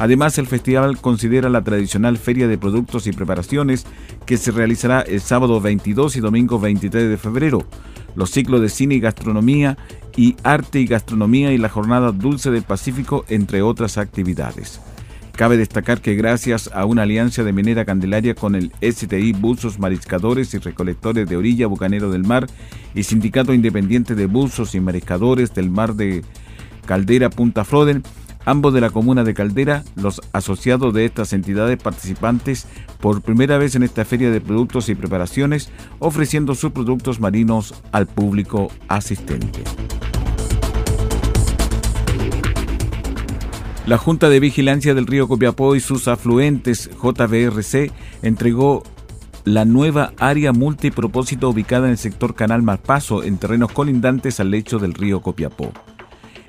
Además, 0.01 0.39
el 0.39 0.48
festival 0.48 0.98
considera 1.00 1.48
la 1.48 1.63
tradicional 1.63 2.17
feria 2.17 2.48
de 2.48 2.58
productos 2.58 3.05
y 3.05 3.12
preparaciones 3.12 3.86
que 4.25 4.38
se 4.38 4.50
realizará 4.50 5.01
el 5.01 5.22
sábado 5.22 5.62
22 5.62 6.15
y 6.15 6.22
domingo 6.22 6.60
23 6.60 7.08
de 7.08 7.17
febrero, 7.17 7.67
los 8.15 8.31
ciclos 8.31 8.62
de 8.62 8.70
cine 8.70 8.96
y 8.96 9.00
gastronomía 9.00 9.77
y 10.17 10.38
arte 10.41 10.79
y 10.79 10.88
gastronomía 10.88 11.53
y 11.53 11.60
la 11.60 11.70
jornada 11.70 12.12
Dulce 12.12 12.50
del 12.50 12.63
Pacífico, 12.63 13.25
entre 13.29 13.62
otras 13.62 14.00
actividades. 14.00 14.81
Cabe 15.34 15.55
destacar 15.55 16.01
que 16.01 16.15
gracias 16.15 16.72
a 16.74 16.86
una 16.86 17.03
alianza 17.03 17.43
de 17.43 17.53
Minera 17.53 17.86
Candelaria 17.86 18.34
con 18.34 18.55
el 18.55 18.72
STI 18.81 19.34
Buzos 19.34 19.77
Mariscadores 19.77 20.51
y 20.55 20.58
Recolectores 20.58 21.29
de 21.29 21.38
Orilla 21.38 21.67
Bucanero 21.67 22.10
del 22.10 22.24
Mar 22.24 22.48
y 22.96 23.03
Sindicato 23.03 23.53
Independiente 23.53 24.15
de 24.15 24.25
Buzos 24.25 24.74
y 24.74 24.79
Mariscadores 24.79 25.53
del 25.53 25.70
Mar 25.70 25.93
de 25.93 26.24
Caldera 26.88 27.29
Punta 27.29 27.63
Froden, 27.63 28.03
ambos 28.45 28.74
de 28.74 28.81
la 28.81 28.89
comuna 28.89 29.24
de 29.24 29.33
Caldera, 29.33 29.83
los 29.95 30.21
asociados 30.33 30.93
de 30.93 31.05
estas 31.05 31.33
entidades 31.33 31.81
participantes 31.81 32.67
por 33.00 33.21
primera 33.21 33.57
vez 33.57 33.75
en 33.75 33.83
esta 33.83 34.05
feria 34.05 34.31
de 34.31 34.41
productos 34.41 34.89
y 34.89 34.95
preparaciones, 34.95 35.69
ofreciendo 36.00 36.55
sus 36.55 36.71
productos 36.71 37.19
marinos 37.19 37.74
al 37.91 38.07
público 38.07 38.71
asistente. 38.88 39.63
La 43.88 43.98
Junta 43.98 44.29
de 44.29 44.39
Vigilancia 44.39 44.93
del 44.93 45.07
Río 45.07 45.27
Copiapó 45.27 45.75
y 45.75 45.79
sus 45.79 46.07
afluentes 46.07 46.89
JBRC 47.01 47.91
entregó 48.21 48.83
la 49.43 49.65
nueva 49.65 50.13
área 50.17 50.53
multipropósito 50.53 51.50
ubicada 51.50 51.86
en 51.88 51.91
el 51.91 51.98
sector 51.98 52.36
Canal 52.36 52.62
Malpaso 52.62 53.24
en 53.24 53.38
terrenos 53.38 53.71
colindantes 53.71 54.39
al 54.39 54.51
lecho 54.51 54.77
del 54.77 54.93
río 54.93 55.21
Copiapó. 55.21 55.71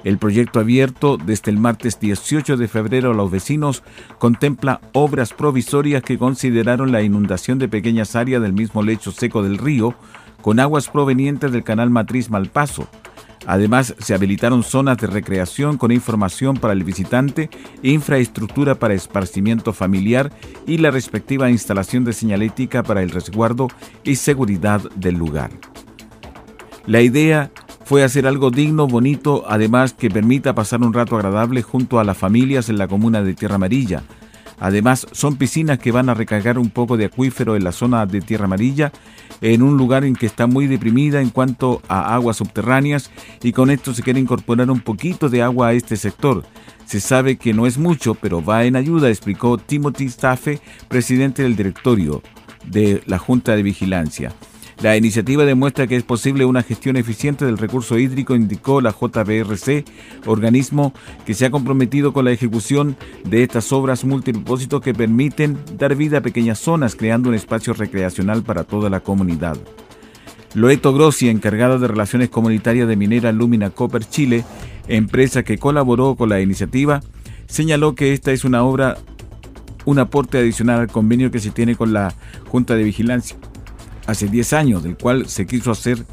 El 0.04 0.18
proyecto 0.18 0.60
abierto 0.60 1.16
desde 1.16 1.50
el 1.50 1.58
martes 1.58 2.00
18 2.00 2.56
de 2.56 2.68
febrero 2.68 3.12
a 3.12 3.14
los 3.14 3.30
vecinos 3.30 3.82
contempla 4.18 4.80
obras 4.92 5.32
provisorias 5.32 6.02
que 6.02 6.18
consideraron 6.18 6.92
la 6.92 7.02
inundación 7.02 7.58
de 7.58 7.68
pequeñas 7.68 8.16
áreas 8.16 8.42
del 8.42 8.52
mismo 8.52 8.82
lecho 8.82 9.12
seco 9.12 9.42
del 9.42 9.58
río 9.58 9.94
con 10.40 10.58
aguas 10.58 10.88
provenientes 10.88 11.52
del 11.52 11.62
canal 11.62 11.90
Matriz 11.90 12.30
Malpaso, 12.30 12.88
Además, 13.46 13.94
se 13.98 14.14
habilitaron 14.14 14.62
zonas 14.62 14.98
de 14.98 15.08
recreación 15.08 15.76
con 15.76 15.90
información 15.90 16.56
para 16.56 16.72
el 16.72 16.84
visitante, 16.84 17.50
infraestructura 17.82 18.76
para 18.76 18.94
esparcimiento 18.94 19.72
familiar 19.72 20.32
y 20.66 20.78
la 20.78 20.90
respectiva 20.90 21.50
instalación 21.50 22.04
de 22.04 22.12
señalética 22.12 22.82
para 22.82 23.02
el 23.02 23.10
resguardo 23.10 23.68
y 24.04 24.16
seguridad 24.16 24.80
del 24.94 25.16
lugar. 25.16 25.50
La 26.86 27.00
idea 27.00 27.50
fue 27.92 28.04
hacer 28.04 28.26
algo 28.26 28.50
digno, 28.50 28.86
bonito, 28.86 29.44
además 29.46 29.92
que 29.92 30.08
permita 30.08 30.54
pasar 30.54 30.80
un 30.80 30.94
rato 30.94 31.14
agradable 31.14 31.60
junto 31.60 32.00
a 32.00 32.04
las 32.04 32.16
familias 32.16 32.70
en 32.70 32.78
la 32.78 32.88
comuna 32.88 33.22
de 33.22 33.34
Tierra 33.34 33.56
Amarilla, 33.56 34.02
Además, 34.58 35.06
son 35.12 35.36
piscinas 35.36 35.78
que 35.78 35.92
van 35.92 36.08
a 36.08 36.14
recargar 36.14 36.58
un 36.58 36.70
poco 36.70 36.96
de 36.96 37.04
acuífero 37.04 37.54
en 37.54 37.64
la 37.64 37.72
zona 37.72 38.06
de 38.06 38.22
Tierra 38.22 38.46
Amarilla, 38.46 38.92
en 39.42 39.60
un 39.60 39.76
lugar 39.76 40.04
en 40.04 40.14
que 40.14 40.24
está 40.24 40.46
muy 40.46 40.68
deprimida 40.68 41.20
en 41.20 41.28
cuanto 41.28 41.82
a 41.86 42.14
aguas 42.14 42.38
subterráneas 42.38 43.10
y 43.42 43.52
con 43.52 43.70
esto 43.70 43.92
se 43.92 44.02
quiere 44.02 44.20
incorporar 44.20 44.70
un 44.70 44.80
poquito 44.80 45.28
de 45.28 45.42
agua 45.42 45.68
a 45.68 45.72
este 45.72 45.96
sector. 45.96 46.44
Se 46.86 46.98
sabe 46.98 47.36
que 47.36 47.52
no 47.52 47.66
es 47.66 47.76
mucho, 47.76 48.14
pero 48.14 48.42
va 48.42 48.64
en 48.64 48.76
ayuda, 48.76 49.10
explicó 49.10 49.58
Timothy 49.58 50.06
Staffe, 50.06 50.60
presidente 50.88 51.42
del 51.42 51.56
directorio 51.56 52.22
de 52.64 53.02
la 53.04 53.18
Junta 53.18 53.54
de 53.54 53.64
Vigilancia. 53.64 54.32
La 54.80 54.96
iniciativa 54.96 55.44
demuestra 55.44 55.86
que 55.86 55.96
es 55.96 56.02
posible 56.02 56.44
una 56.44 56.62
gestión 56.62 56.96
eficiente 56.96 57.44
del 57.44 57.58
recurso 57.58 57.98
hídrico, 57.98 58.34
indicó 58.34 58.80
la 58.80 58.90
JBRC, 58.90 59.84
organismo 60.26 60.92
que 61.24 61.34
se 61.34 61.46
ha 61.46 61.50
comprometido 61.50 62.12
con 62.12 62.24
la 62.24 62.32
ejecución 62.32 62.96
de 63.24 63.42
estas 63.42 63.70
obras 63.72 64.04
multipropósitos 64.04 64.80
que 64.80 64.94
permiten 64.94 65.58
dar 65.78 65.94
vida 65.94 66.18
a 66.18 66.22
pequeñas 66.22 66.58
zonas, 66.58 66.96
creando 66.96 67.28
un 67.28 67.34
espacio 67.34 67.74
recreacional 67.74 68.42
para 68.42 68.64
toda 68.64 68.90
la 68.90 69.00
comunidad. 69.00 69.56
Loeto 70.54 70.92
Grossi, 70.92 71.28
encargada 71.28 71.78
de 71.78 71.88
Relaciones 71.88 72.28
Comunitarias 72.28 72.88
de 72.88 72.96
Minera 72.96 73.32
Lumina 73.32 73.70
Copper 73.70 74.04
Chile, 74.04 74.44
empresa 74.88 75.44
que 75.44 75.58
colaboró 75.58 76.16
con 76.16 76.28
la 76.28 76.40
iniciativa, 76.40 77.00
señaló 77.46 77.94
que 77.94 78.12
esta 78.12 78.32
es 78.32 78.44
una 78.44 78.64
obra, 78.64 78.98
un 79.84 79.98
aporte 79.98 80.38
adicional 80.38 80.80
al 80.80 80.88
convenio 80.88 81.30
que 81.30 81.38
se 81.38 81.50
tiene 81.50 81.76
con 81.76 81.92
la 81.92 82.12
Junta 82.48 82.74
de 82.74 82.82
Vigilancia 82.82 83.36
hace 84.06 84.28
10 84.28 84.52
años, 84.52 84.82
del 84.82 84.96
cual 84.96 85.28
se 85.28 85.46
quiso 85.46 85.70
hacer 85.70 86.04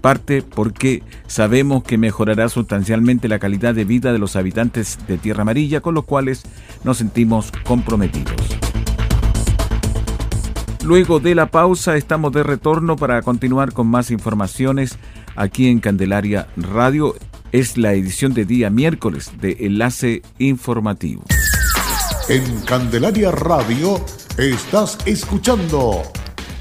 parte 0.00 0.42
porque 0.42 1.02
sabemos 1.26 1.82
que 1.82 1.96
mejorará 1.96 2.50
sustancialmente 2.50 3.26
la 3.26 3.38
calidad 3.38 3.74
de 3.74 3.86
vida 3.86 4.12
de 4.12 4.18
los 4.18 4.36
habitantes 4.36 4.98
de 5.08 5.16
Tierra 5.16 5.42
Amarilla, 5.42 5.80
con 5.80 5.94
los 5.94 6.04
cuales 6.04 6.42
nos 6.84 6.98
sentimos 6.98 7.50
comprometidos. 7.64 8.36
Luego 10.84 11.20
de 11.20 11.34
la 11.34 11.46
pausa 11.46 11.96
estamos 11.96 12.32
de 12.32 12.42
retorno 12.42 12.96
para 12.96 13.22
continuar 13.22 13.72
con 13.72 13.86
más 13.86 14.10
informaciones 14.10 14.98
aquí 15.34 15.68
en 15.68 15.80
Candelaria 15.80 16.48
Radio. 16.58 17.14
Es 17.52 17.78
la 17.78 17.94
edición 17.94 18.34
de 18.34 18.44
día 18.44 18.68
miércoles 18.68 19.32
de 19.40 19.56
Enlace 19.60 20.20
Informativo. 20.38 21.24
En 22.28 22.60
Candelaria 22.66 23.30
Radio 23.30 24.04
estás 24.36 24.98
escuchando 25.06 26.02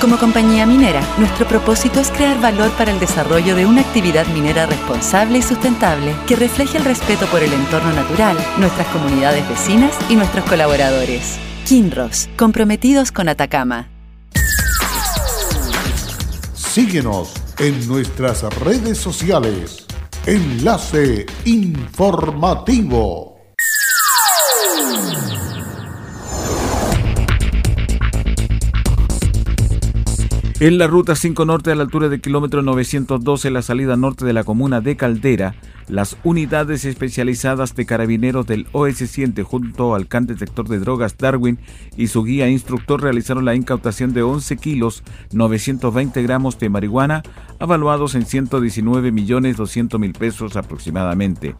Como 0.00 0.18
compañía 0.18 0.66
minera, 0.66 1.00
nuestro 1.18 1.46
propósito 1.46 2.00
es 2.00 2.10
crear 2.10 2.40
valor 2.40 2.70
para 2.72 2.90
el 2.90 3.00
desarrollo 3.00 3.56
de 3.56 3.64
una 3.64 3.80
actividad 3.80 4.26
minera 4.28 4.66
responsable 4.66 5.38
y 5.38 5.42
sustentable 5.42 6.14
que 6.26 6.36
refleje 6.36 6.78
el 6.78 6.84
respeto 6.84 7.26
por 7.26 7.42
el 7.42 7.52
entorno 7.52 7.92
natural, 7.92 8.36
nuestras 8.58 8.86
comunidades 8.88 9.48
vecinas 9.48 9.96
y 10.10 10.16
nuestros 10.16 10.44
colaboradores. 10.44 11.38
Kinross, 11.66 12.28
comprometidos 12.36 13.12
con 13.12 13.28
Atacama. 13.28 13.88
Síguenos 16.54 17.32
en 17.58 17.86
nuestras 17.86 18.42
redes 18.58 18.98
sociales. 18.98 19.86
Enlace 20.26 21.24
informativo. 21.44 23.33
En 30.64 30.78
la 30.78 30.86
ruta 30.86 31.14
5 31.14 31.44
norte 31.44 31.70
a 31.72 31.74
la 31.74 31.82
altura 31.82 32.08
del 32.08 32.22
kilómetro 32.22 32.62
912, 32.62 33.50
la 33.50 33.60
salida 33.60 33.98
norte 33.98 34.24
de 34.24 34.32
la 34.32 34.44
comuna 34.44 34.80
de 34.80 34.96
Caldera, 34.96 35.56
las 35.88 36.16
unidades 36.24 36.86
especializadas 36.86 37.76
de 37.76 37.84
carabineros 37.84 38.46
del 38.46 38.66
OS-100 38.72 39.42
junto 39.42 39.94
al 39.94 40.08
can 40.08 40.24
detector 40.24 40.66
de 40.66 40.78
drogas 40.78 41.18
Darwin 41.18 41.58
y 41.98 42.06
su 42.06 42.24
guía 42.24 42.48
instructor 42.48 43.02
realizaron 43.02 43.44
la 43.44 43.54
incautación 43.54 44.14
de 44.14 44.22
11 44.22 44.56
kilos 44.56 45.02
920 45.32 46.22
gramos 46.22 46.58
de 46.58 46.70
marihuana, 46.70 47.22
avaluados 47.58 48.14
en 48.14 48.24
119 48.24 49.12
millones 49.12 49.58
200 49.58 50.00
mil 50.00 50.14
pesos 50.14 50.56
aproximadamente. 50.56 51.56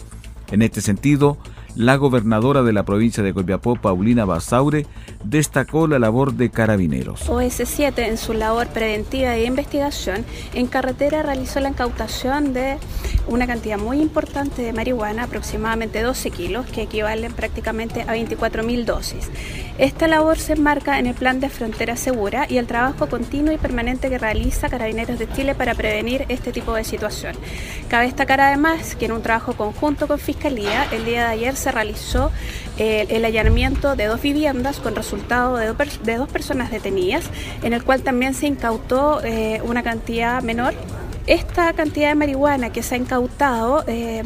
En 0.50 0.62
este 0.62 0.80
sentido, 0.80 1.36
la 1.76 1.96
gobernadora 1.96 2.62
de 2.62 2.72
la 2.72 2.84
provincia 2.84 3.22
de 3.22 3.34
Copiapó, 3.34 3.76
Paulina 3.76 4.24
Basaure, 4.24 4.86
destacó 5.24 5.86
la 5.86 5.98
labor 5.98 6.34
de 6.34 6.50
carabineros. 6.50 7.28
OS7 7.28 7.98
en 7.98 8.16
su 8.16 8.32
labor 8.32 8.68
preventiva 8.68 9.30
de 9.30 9.44
investigación 9.44 10.24
en 10.54 10.66
carretera 10.66 11.22
realizó 11.22 11.60
la 11.60 11.70
incautación 11.70 12.52
de 12.52 12.78
una 13.26 13.46
cantidad 13.46 13.78
muy 13.78 14.00
importante 14.00 14.62
de 14.62 14.72
marihuana, 14.72 15.24
aproximadamente 15.24 16.02
12 16.02 16.30
kilos, 16.30 16.66
que 16.66 16.82
equivalen 16.82 17.32
prácticamente 17.32 18.02
a 18.02 18.14
24.000 18.14 18.84
dosis. 18.84 19.30
Esta 19.78 20.06
labor 20.06 20.38
se 20.38 20.52
enmarca 20.52 20.98
en 21.00 21.06
el 21.06 21.14
plan 21.14 21.40
de 21.40 21.48
frontera 21.48 21.96
segura 21.96 22.46
y 22.48 22.58
el 22.58 22.66
trabajo 22.66 23.08
continuo 23.08 23.52
y 23.52 23.58
permanente 23.58 24.08
que 24.08 24.18
realiza 24.18 24.68
Carabineros 24.68 25.18
de 25.18 25.28
Chile 25.32 25.54
para 25.54 25.74
prevenir 25.74 26.26
este 26.28 26.52
tipo 26.52 26.74
de 26.74 26.84
situación. 26.84 27.34
Cabe 27.88 28.04
destacar 28.04 28.40
además 28.40 28.94
que 28.94 29.06
en 29.06 29.12
un 29.12 29.22
trabajo 29.22 29.54
conjunto 29.54 30.06
con 30.06 30.18
Fiscalía, 30.18 30.86
el 30.92 31.04
día 31.04 31.26
de 31.26 31.32
ayer 31.32 31.56
se 31.64 31.72
realizó 31.72 32.30
eh, 32.78 33.06
el 33.08 33.24
allanamiento 33.24 33.96
de 33.96 34.06
dos 34.06 34.20
viviendas 34.20 34.78
con 34.80 34.94
resultado 34.94 35.56
de, 35.56 35.66
do 35.66 35.74
de, 36.04 36.16
dos 36.16 36.28
personas 36.28 36.70
detenidas, 36.70 37.24
en 37.62 37.72
el 37.72 37.82
cual 37.82 38.02
también 38.02 38.34
se 38.34 38.46
incautó 38.46 39.22
eh, 39.24 39.60
una 39.64 39.82
cantidad 39.82 40.42
menor. 40.42 40.74
Esta 41.26 41.72
cantidad 41.72 42.10
de 42.10 42.16
marihuana 42.16 42.70
que 42.70 42.82
se 42.82 42.96
ha 42.96 42.98
incautado 42.98 43.82
eh, 43.86 44.22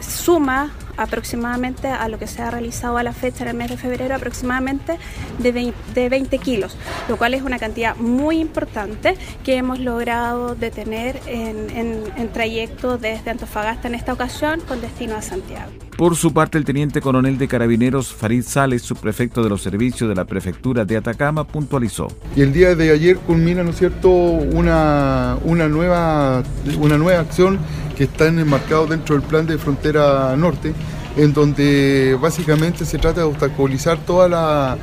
suma 0.00 0.72
aproximadamente 0.96 1.88
a 1.88 2.08
lo 2.08 2.18
que 2.18 2.26
se 2.26 2.42
ha 2.42 2.50
realizado 2.50 2.98
a 2.98 3.02
la 3.02 3.12
fecha 3.12 3.44
en 3.44 3.50
el 3.50 3.56
mes 3.56 3.70
de 3.70 3.76
febrero, 3.76 4.14
aproximadamente 4.14 4.98
de 5.38 5.52
20, 5.52 5.78
de 5.94 6.08
20 6.08 6.38
kilos, 6.38 6.76
lo 7.08 7.16
cual 7.16 7.34
es 7.34 7.42
una 7.42 7.58
cantidad 7.58 7.96
muy 7.96 8.38
importante 8.38 9.16
que 9.44 9.56
hemos 9.56 9.78
logrado 9.78 10.54
detener 10.54 11.20
en, 11.26 11.70
en, 11.70 12.02
en 12.16 12.32
trayecto 12.32 12.98
desde 12.98 13.30
Antofagasta 13.30 13.88
en 13.88 13.94
esta 13.94 14.12
ocasión 14.12 14.60
con 14.60 14.80
destino 14.80 15.16
a 15.16 15.22
Santiago. 15.22 15.70
Por 15.96 16.16
su 16.16 16.32
parte, 16.32 16.56
el 16.56 16.64
teniente 16.64 17.00
coronel 17.00 17.36
de 17.36 17.46
carabineros 17.46 18.14
Farid 18.14 18.42
Sales, 18.42 18.82
subprefecto 18.82 19.42
de 19.42 19.50
los 19.50 19.62
servicios 19.62 20.08
de 20.08 20.14
la 20.14 20.24
prefectura 20.24 20.84
de 20.84 20.96
Atacama, 20.96 21.46
puntualizó. 21.46 22.08
Y 22.34 22.40
el 22.40 22.52
día 22.52 22.74
de 22.74 22.90
ayer 22.90 23.18
culmina, 23.18 23.62
¿no 23.62 23.70
es 23.70 23.76
cierto?, 23.76 24.10
una, 24.10 25.36
una, 25.44 25.68
nueva, 25.68 26.42
una 26.80 26.96
nueva 26.96 27.20
acción 27.20 27.58
que 28.02 28.06
está 28.06 28.26
enmarcado 28.26 28.88
dentro 28.88 29.14
del 29.14 29.24
plan 29.24 29.46
de 29.46 29.58
frontera 29.58 30.34
norte, 30.36 30.74
en 31.16 31.32
donde 31.32 32.18
básicamente 32.20 32.84
se 32.84 32.98
trata 32.98 33.20
de 33.20 33.26
obstaculizar 33.26 33.98
toda 33.98 34.28
la 34.28 34.76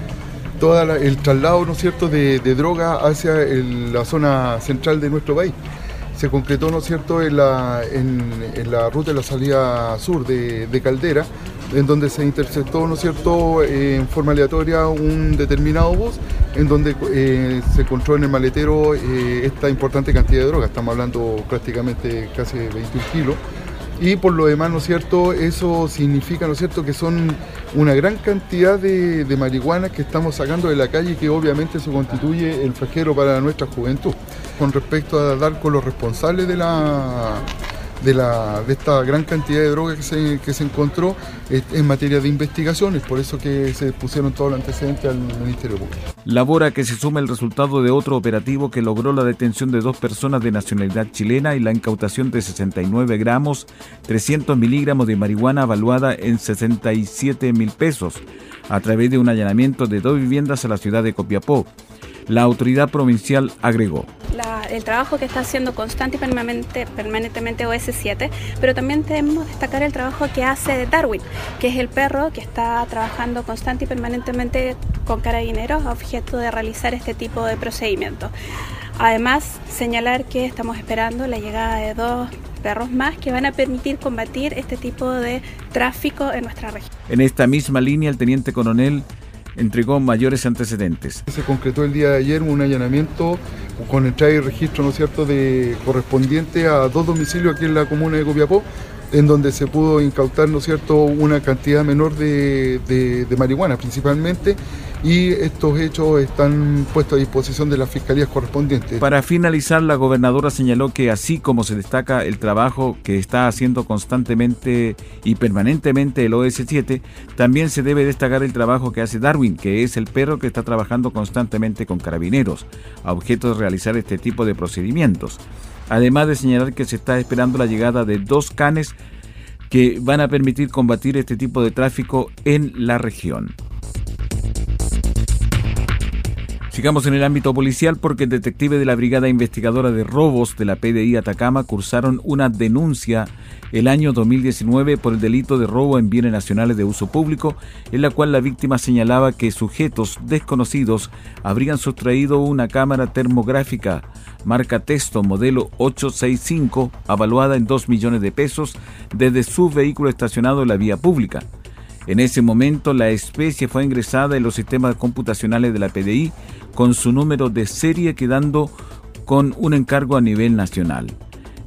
todo 0.58 0.82
el 0.96 1.18
traslado, 1.18 1.66
¿no 1.66 1.74
es 1.74 1.80
cierto?, 1.80 2.08
de, 2.08 2.40
de 2.40 2.56
droga 2.56 2.96
hacia 2.96 3.34
la 3.34 4.06
zona 4.06 4.60
central 4.62 5.02
de 5.02 5.10
nuestro 5.10 5.36
país 5.36 5.52
se 6.16 6.30
concretó, 6.30 6.70
¿no 6.70 6.80
es 6.80 6.86
cierto?, 6.86 7.22
en 7.22 7.38
la, 7.38 7.82
en, 7.90 8.72
la 8.72 8.90
ruta 8.90 9.12
de 9.12 9.16
la 9.16 9.24
salida 9.24 9.98
sur 10.00 10.26
de, 10.26 10.82
Caldera, 10.82 11.26
en 11.74 11.86
donde 11.86 12.10
se 12.10 12.24
interceptó, 12.24 12.88
¿no 12.88 12.96
es 12.96 13.02
cierto?, 13.02 13.64
en 13.64 14.08
forma 14.08 14.32
aleatoria 14.32 14.88
un 14.88 15.38
determinado 15.38 15.94
bus, 15.94 16.16
en 16.56 16.68
donde 16.68 16.96
eh, 17.12 17.62
se 17.76 17.82
encontró 17.82 18.16
en 18.16 18.24
el 18.24 18.30
maletero 18.30 18.96
eh, 18.96 19.46
esta 19.46 19.70
importante 19.70 20.14
cantidad 20.14 20.42
de 20.42 20.48
droga, 20.48 20.66
estamos 20.66 20.94
hablando 20.94 21.44
prácticamente 21.48 22.30
casi 22.36 22.58
21 22.58 22.84
kilos, 23.12 23.36
y 24.02 24.16
por 24.16 24.34
lo 24.34 24.46
demás, 24.46 24.72
¿no 24.72 24.78
es 24.78 24.86
cierto? 24.86 25.34
Eso 25.34 25.88
significa, 25.90 26.48
¿no 26.48 26.54
es 26.54 26.60
cierto?, 26.60 26.86
que 26.86 26.94
son 26.94 27.36
una 27.76 27.94
gran 27.94 28.16
cantidad 28.16 28.80
de, 28.80 29.26
de 29.26 29.38
marihuana 29.38 29.90
que 29.90 30.02
estamos 30.02 30.36
sacando 30.36 30.70
de 30.70 30.76
la 30.76 30.88
calle 30.88 31.12
y 31.12 31.16
que 31.16 31.30
obviamente 31.30 31.80
se 31.80 31.92
constituye 31.92 32.64
el 32.64 32.74
frasquero 32.74 33.14
para 33.14 33.42
nuestra 33.42 33.68
juventud. 33.68 34.14
Con 34.58 34.72
respecto 34.72 35.20
a 35.20 35.36
dar 35.36 35.60
con 35.60 35.74
los 35.74 35.84
responsables 35.84 36.48
de 36.48 36.56
la 36.56 37.36
de, 38.04 38.14
la, 38.14 38.62
de 38.64 38.74
esta 38.74 39.04
gran 39.04 39.24
cantidad 39.24 39.60
de 39.60 39.70
drogas 39.70 39.98
que 39.98 40.04
se, 40.04 40.40
que 40.44 40.54
se 40.54 40.64
encontró 40.64 41.16
en 41.50 41.88
materia 41.88 42.20
de 42.20 42.28
investigaciones, 42.28 43.02
por 43.04 43.20
eso 43.20 43.38
que 43.38 43.74
se 43.74 43.92
pusieron 43.92 44.32
todos 44.32 44.52
los 44.52 44.60
antecedentes 44.60 45.06
al 45.06 45.18
Ministerio 45.18 45.78
Público. 45.78 45.98
Labora 46.26 46.72
que 46.72 46.84
se 46.84 46.96
suma 46.96 47.20
el 47.20 47.28
resultado 47.28 47.82
de 47.82 47.92
otro 47.92 48.16
operativo 48.16 48.70
que 48.70 48.82
logró 48.82 49.14
la 49.14 49.24
detención 49.24 49.72
de 49.72 49.80
dos 49.80 49.98
personas 49.98 50.42
de 50.42 50.52
nacionalidad 50.52 51.08
chilena 51.12 51.56
y 51.56 51.60
la 51.60 51.72
incautación 51.72 52.32
de 52.32 52.42
69 52.42 53.18
gramos, 53.18 53.68
300 54.04 54.58
miligramos 54.58 55.08
de 55.08 55.16
marihuana 55.16 55.64
evaluada 55.64 56.14
en 56.14 56.40
67 56.40 57.54
mil 57.54 57.72
pesos, 57.72 58.16
a 58.70 58.80
través 58.80 59.10
de 59.10 59.18
un 59.18 59.30
allanamiento 59.30 59.88
de 59.88 60.02
dos 60.02 60.18
viviendas 60.18 60.66
a 60.66 60.68
la 60.68 60.78
ciudad 60.78 61.04
de 61.04 61.14
Copiapó. 61.14 61.66
La 62.30 62.44
autoridad 62.44 62.90
provincial 62.90 63.52
agregó. 63.64 64.06
el 64.70 64.84
trabajo 64.84 65.18
que 65.18 65.26
está 65.26 65.40
haciendo 65.40 65.74
constante 65.74 66.18
y 66.18 66.20
permanente, 66.20 66.86
permanentemente 66.96 67.66
OS7, 67.66 68.30
pero 68.62 68.76
también 68.76 69.04
debemos 69.04 69.48
destacar 69.48 69.82
el 69.82 69.92
trabajo 69.92 70.28
que 70.34 70.44
hace 70.44 70.86
Darwin, 70.86 71.22
que 71.60 71.70
es 71.70 71.78
el 71.78 71.90
perro 71.90 72.32
que 72.32 72.40
está 72.40 72.86
trabajando 72.88 73.42
constante 73.42 73.86
y 73.86 73.88
permanentemente 73.88 74.76
con 75.06 75.22
carabineros 75.22 75.88
a 75.88 75.92
objeto 75.92 76.38
de 76.38 76.52
realizar 76.52 76.94
este 76.94 77.16
tipo 77.16 77.44
de 77.44 77.58
procedimientos. 77.58 78.32
Además, 79.00 79.60
señalar 79.68 80.26
que 80.26 80.46
estamos 80.46 80.78
esperando 80.78 81.26
la 81.26 81.40
llegada 81.40 81.78
de 81.78 81.96
dos 81.96 82.30
perros 82.62 82.92
más 82.92 83.18
que 83.18 83.32
van 83.32 83.46
a 83.48 83.54
permitir 83.54 83.98
combatir 83.98 84.54
este 84.54 84.78
tipo 84.78 85.10
de 85.10 85.42
tráfico 85.72 86.32
en 86.32 86.44
nuestra 86.44 86.70
región. 86.70 86.92
En 87.10 87.22
esta 87.22 87.48
misma 87.48 87.82
línea, 87.82 88.10
el 88.10 88.18
teniente 88.18 88.54
coronel 88.54 89.04
entregó 89.56 90.00
mayores 90.00 90.46
antecedentes. 90.46 91.24
Se 91.28 91.42
concretó 91.42 91.84
el 91.84 91.94
día 91.94 92.12
de 92.12 92.18
ayer 92.18 92.42
un 92.42 92.62
allanamiento 92.62 93.38
con 93.90 94.06
entrada 94.06 94.34
y 94.34 94.40
registro, 94.40 94.84
¿no 94.84 94.90
es 94.90 94.98
cierto?, 94.98 95.26
de 95.26 95.76
correspondiente 95.86 96.68
a 96.68 96.88
dos 96.90 97.06
domicilios 97.06 97.56
aquí 97.56 97.66
en 97.66 97.74
la 97.74 97.88
comuna 97.88 98.18
de 98.18 98.26
Copiapó, 98.26 98.64
en 99.12 99.28
donde 99.28 99.52
se 99.52 99.68
pudo 99.68 100.02
incautar, 100.02 100.50
¿no 100.50 100.60
es 100.60 100.66
cierto?, 100.66 101.04
una 101.04 101.42
cantidad 101.42 101.84
menor 101.84 102.16
de, 102.16 102.80
de 102.88 103.38
marihuana 103.38 103.78
principalmente 103.78 104.56
y 105.04 105.30
estos 105.30 105.80
hechos 105.80 106.22
están 106.22 106.86
puestos 106.94 107.18
a 107.18 107.20
disposición 107.20 107.70
de 107.70 107.78
las 107.78 107.90
fiscalías 107.90 108.28
correspondientes. 108.28 109.00
Para 109.00 109.22
finalizar, 109.22 109.82
la 109.82 109.96
gobernadora 109.96 110.50
señaló 110.50 110.90
que 110.90 111.10
así 111.10 111.40
como 111.40 111.64
se 111.64 111.76
destaca 111.76 112.26
el 112.26 112.38
trabajo 112.38 112.98
que 113.04 113.18
está 113.18 113.48
haciendo 113.48 113.86
constantemente 113.86 114.96
y 115.24 115.36
permanentemente 115.36 116.26
el 116.26 116.34
OS7, 116.34 117.02
también 117.36 117.70
se 117.70 117.82
debe 117.82 118.04
destacar 118.04 118.44
el 118.44 118.52
trabajo 118.52 118.92
que 118.92 119.02
hace 119.02 119.20
Darwin, 119.20 119.56
que 119.56 119.84
es 119.84 119.96
el 119.96 120.06
perro 120.06 120.38
que 120.38 120.48
está 120.48 120.64
trabajando 120.64 121.12
constantemente 121.12 121.86
con 121.86 122.00
carabineros, 122.00 122.66
a 123.04 123.14
objeto 123.14 123.54
de 123.54 123.60
realizar 123.60 123.96
este 123.96 124.18
tipo 124.18 124.46
de 124.46 124.56
procedimientos. 124.56 125.40
Además 125.90 126.28
de 126.28 126.36
señalar 126.36 126.74
que 126.74 126.86
se 126.86 126.96
está 126.96 127.20
esperando 127.20 127.58
la 127.58 127.66
llegada 127.66 128.06
de 128.06 128.20
dos 128.20 128.52
canes 128.52 128.96
que 129.70 130.00
van 130.02 130.22
a 130.22 130.28
permitir 130.28 130.70
combatir 130.70 131.18
este 131.18 131.38
tipo 131.38 131.64
de 131.64 131.72
tráfico 131.72 132.32
en 132.46 132.74
la 132.76 132.98
región. 132.98 133.56
Sigamos 136.80 137.06
en 137.08 137.14
el 137.14 137.26
ámbito 137.26 137.54
policial 137.54 137.98
porque 137.98 138.24
el 138.24 138.30
detective 138.30 138.80
de 138.80 138.86
la 138.86 138.96
Brigada 138.96 139.28
Investigadora 139.28 139.92
de 139.92 140.06
Robos 140.06 140.56
de 140.56 140.64
la 140.64 140.78
PDI 140.78 141.18
Atacama 141.18 141.66
cursaron 141.66 142.22
una 142.24 142.48
denuncia 142.48 143.28
el 143.74 143.90
año 143.90 144.14
2019 144.14 144.98
por 144.98 145.14
el 145.14 145.20
delito 145.20 145.58
de 145.58 145.68
robo 145.68 146.00
en 146.00 146.10
bienes 146.10 146.32
nacionales 146.32 146.78
de 146.78 146.86
uso 146.86 147.12
público, 147.12 147.58
en 147.92 148.02
la 148.02 148.12
cual 148.12 148.32
la 148.32 148.40
víctima 148.40 148.78
señalaba 148.78 149.34
que 149.34 149.52
sujetos 149.52 150.20
desconocidos 150.24 151.12
habrían 151.44 151.78
sustraído 151.78 152.40
una 152.40 152.70
cámara 152.70 153.12
termográfica 153.12 154.04
marca 154.46 154.80
texto 154.80 155.24
modelo 155.24 155.70
865 155.78 156.92
avaluada 157.08 157.56
en 157.56 157.66
2 157.66 157.90
millones 157.90 158.22
de 158.22 158.32
pesos 158.32 158.76
desde 159.16 159.44
su 159.44 159.70
vehículo 159.70 160.10
estacionado 160.10 160.62
en 160.62 160.70
la 160.70 160.78
vía 160.78 160.98
pública. 160.98 161.40
En 162.08 162.20
ese 162.20 162.42
momento 162.42 162.94
la 162.94 163.10
especie 163.10 163.68
fue 163.68 163.84
ingresada 163.84 164.38
en 164.38 164.44
los 164.44 164.56
sistemas 164.56 164.96
computacionales 164.96 165.74
de 165.74 165.80
la 165.80 165.90
PDI 165.90 166.32
con 166.74 166.94
su 166.94 167.12
número 167.12 167.50
de 167.50 167.66
serie 167.68 168.16
quedando 168.16 168.72
con 169.26 169.54
un 169.58 169.74
encargo 169.74 170.18
a 170.18 170.22
nivel 170.22 170.56
nacional. 170.56 171.08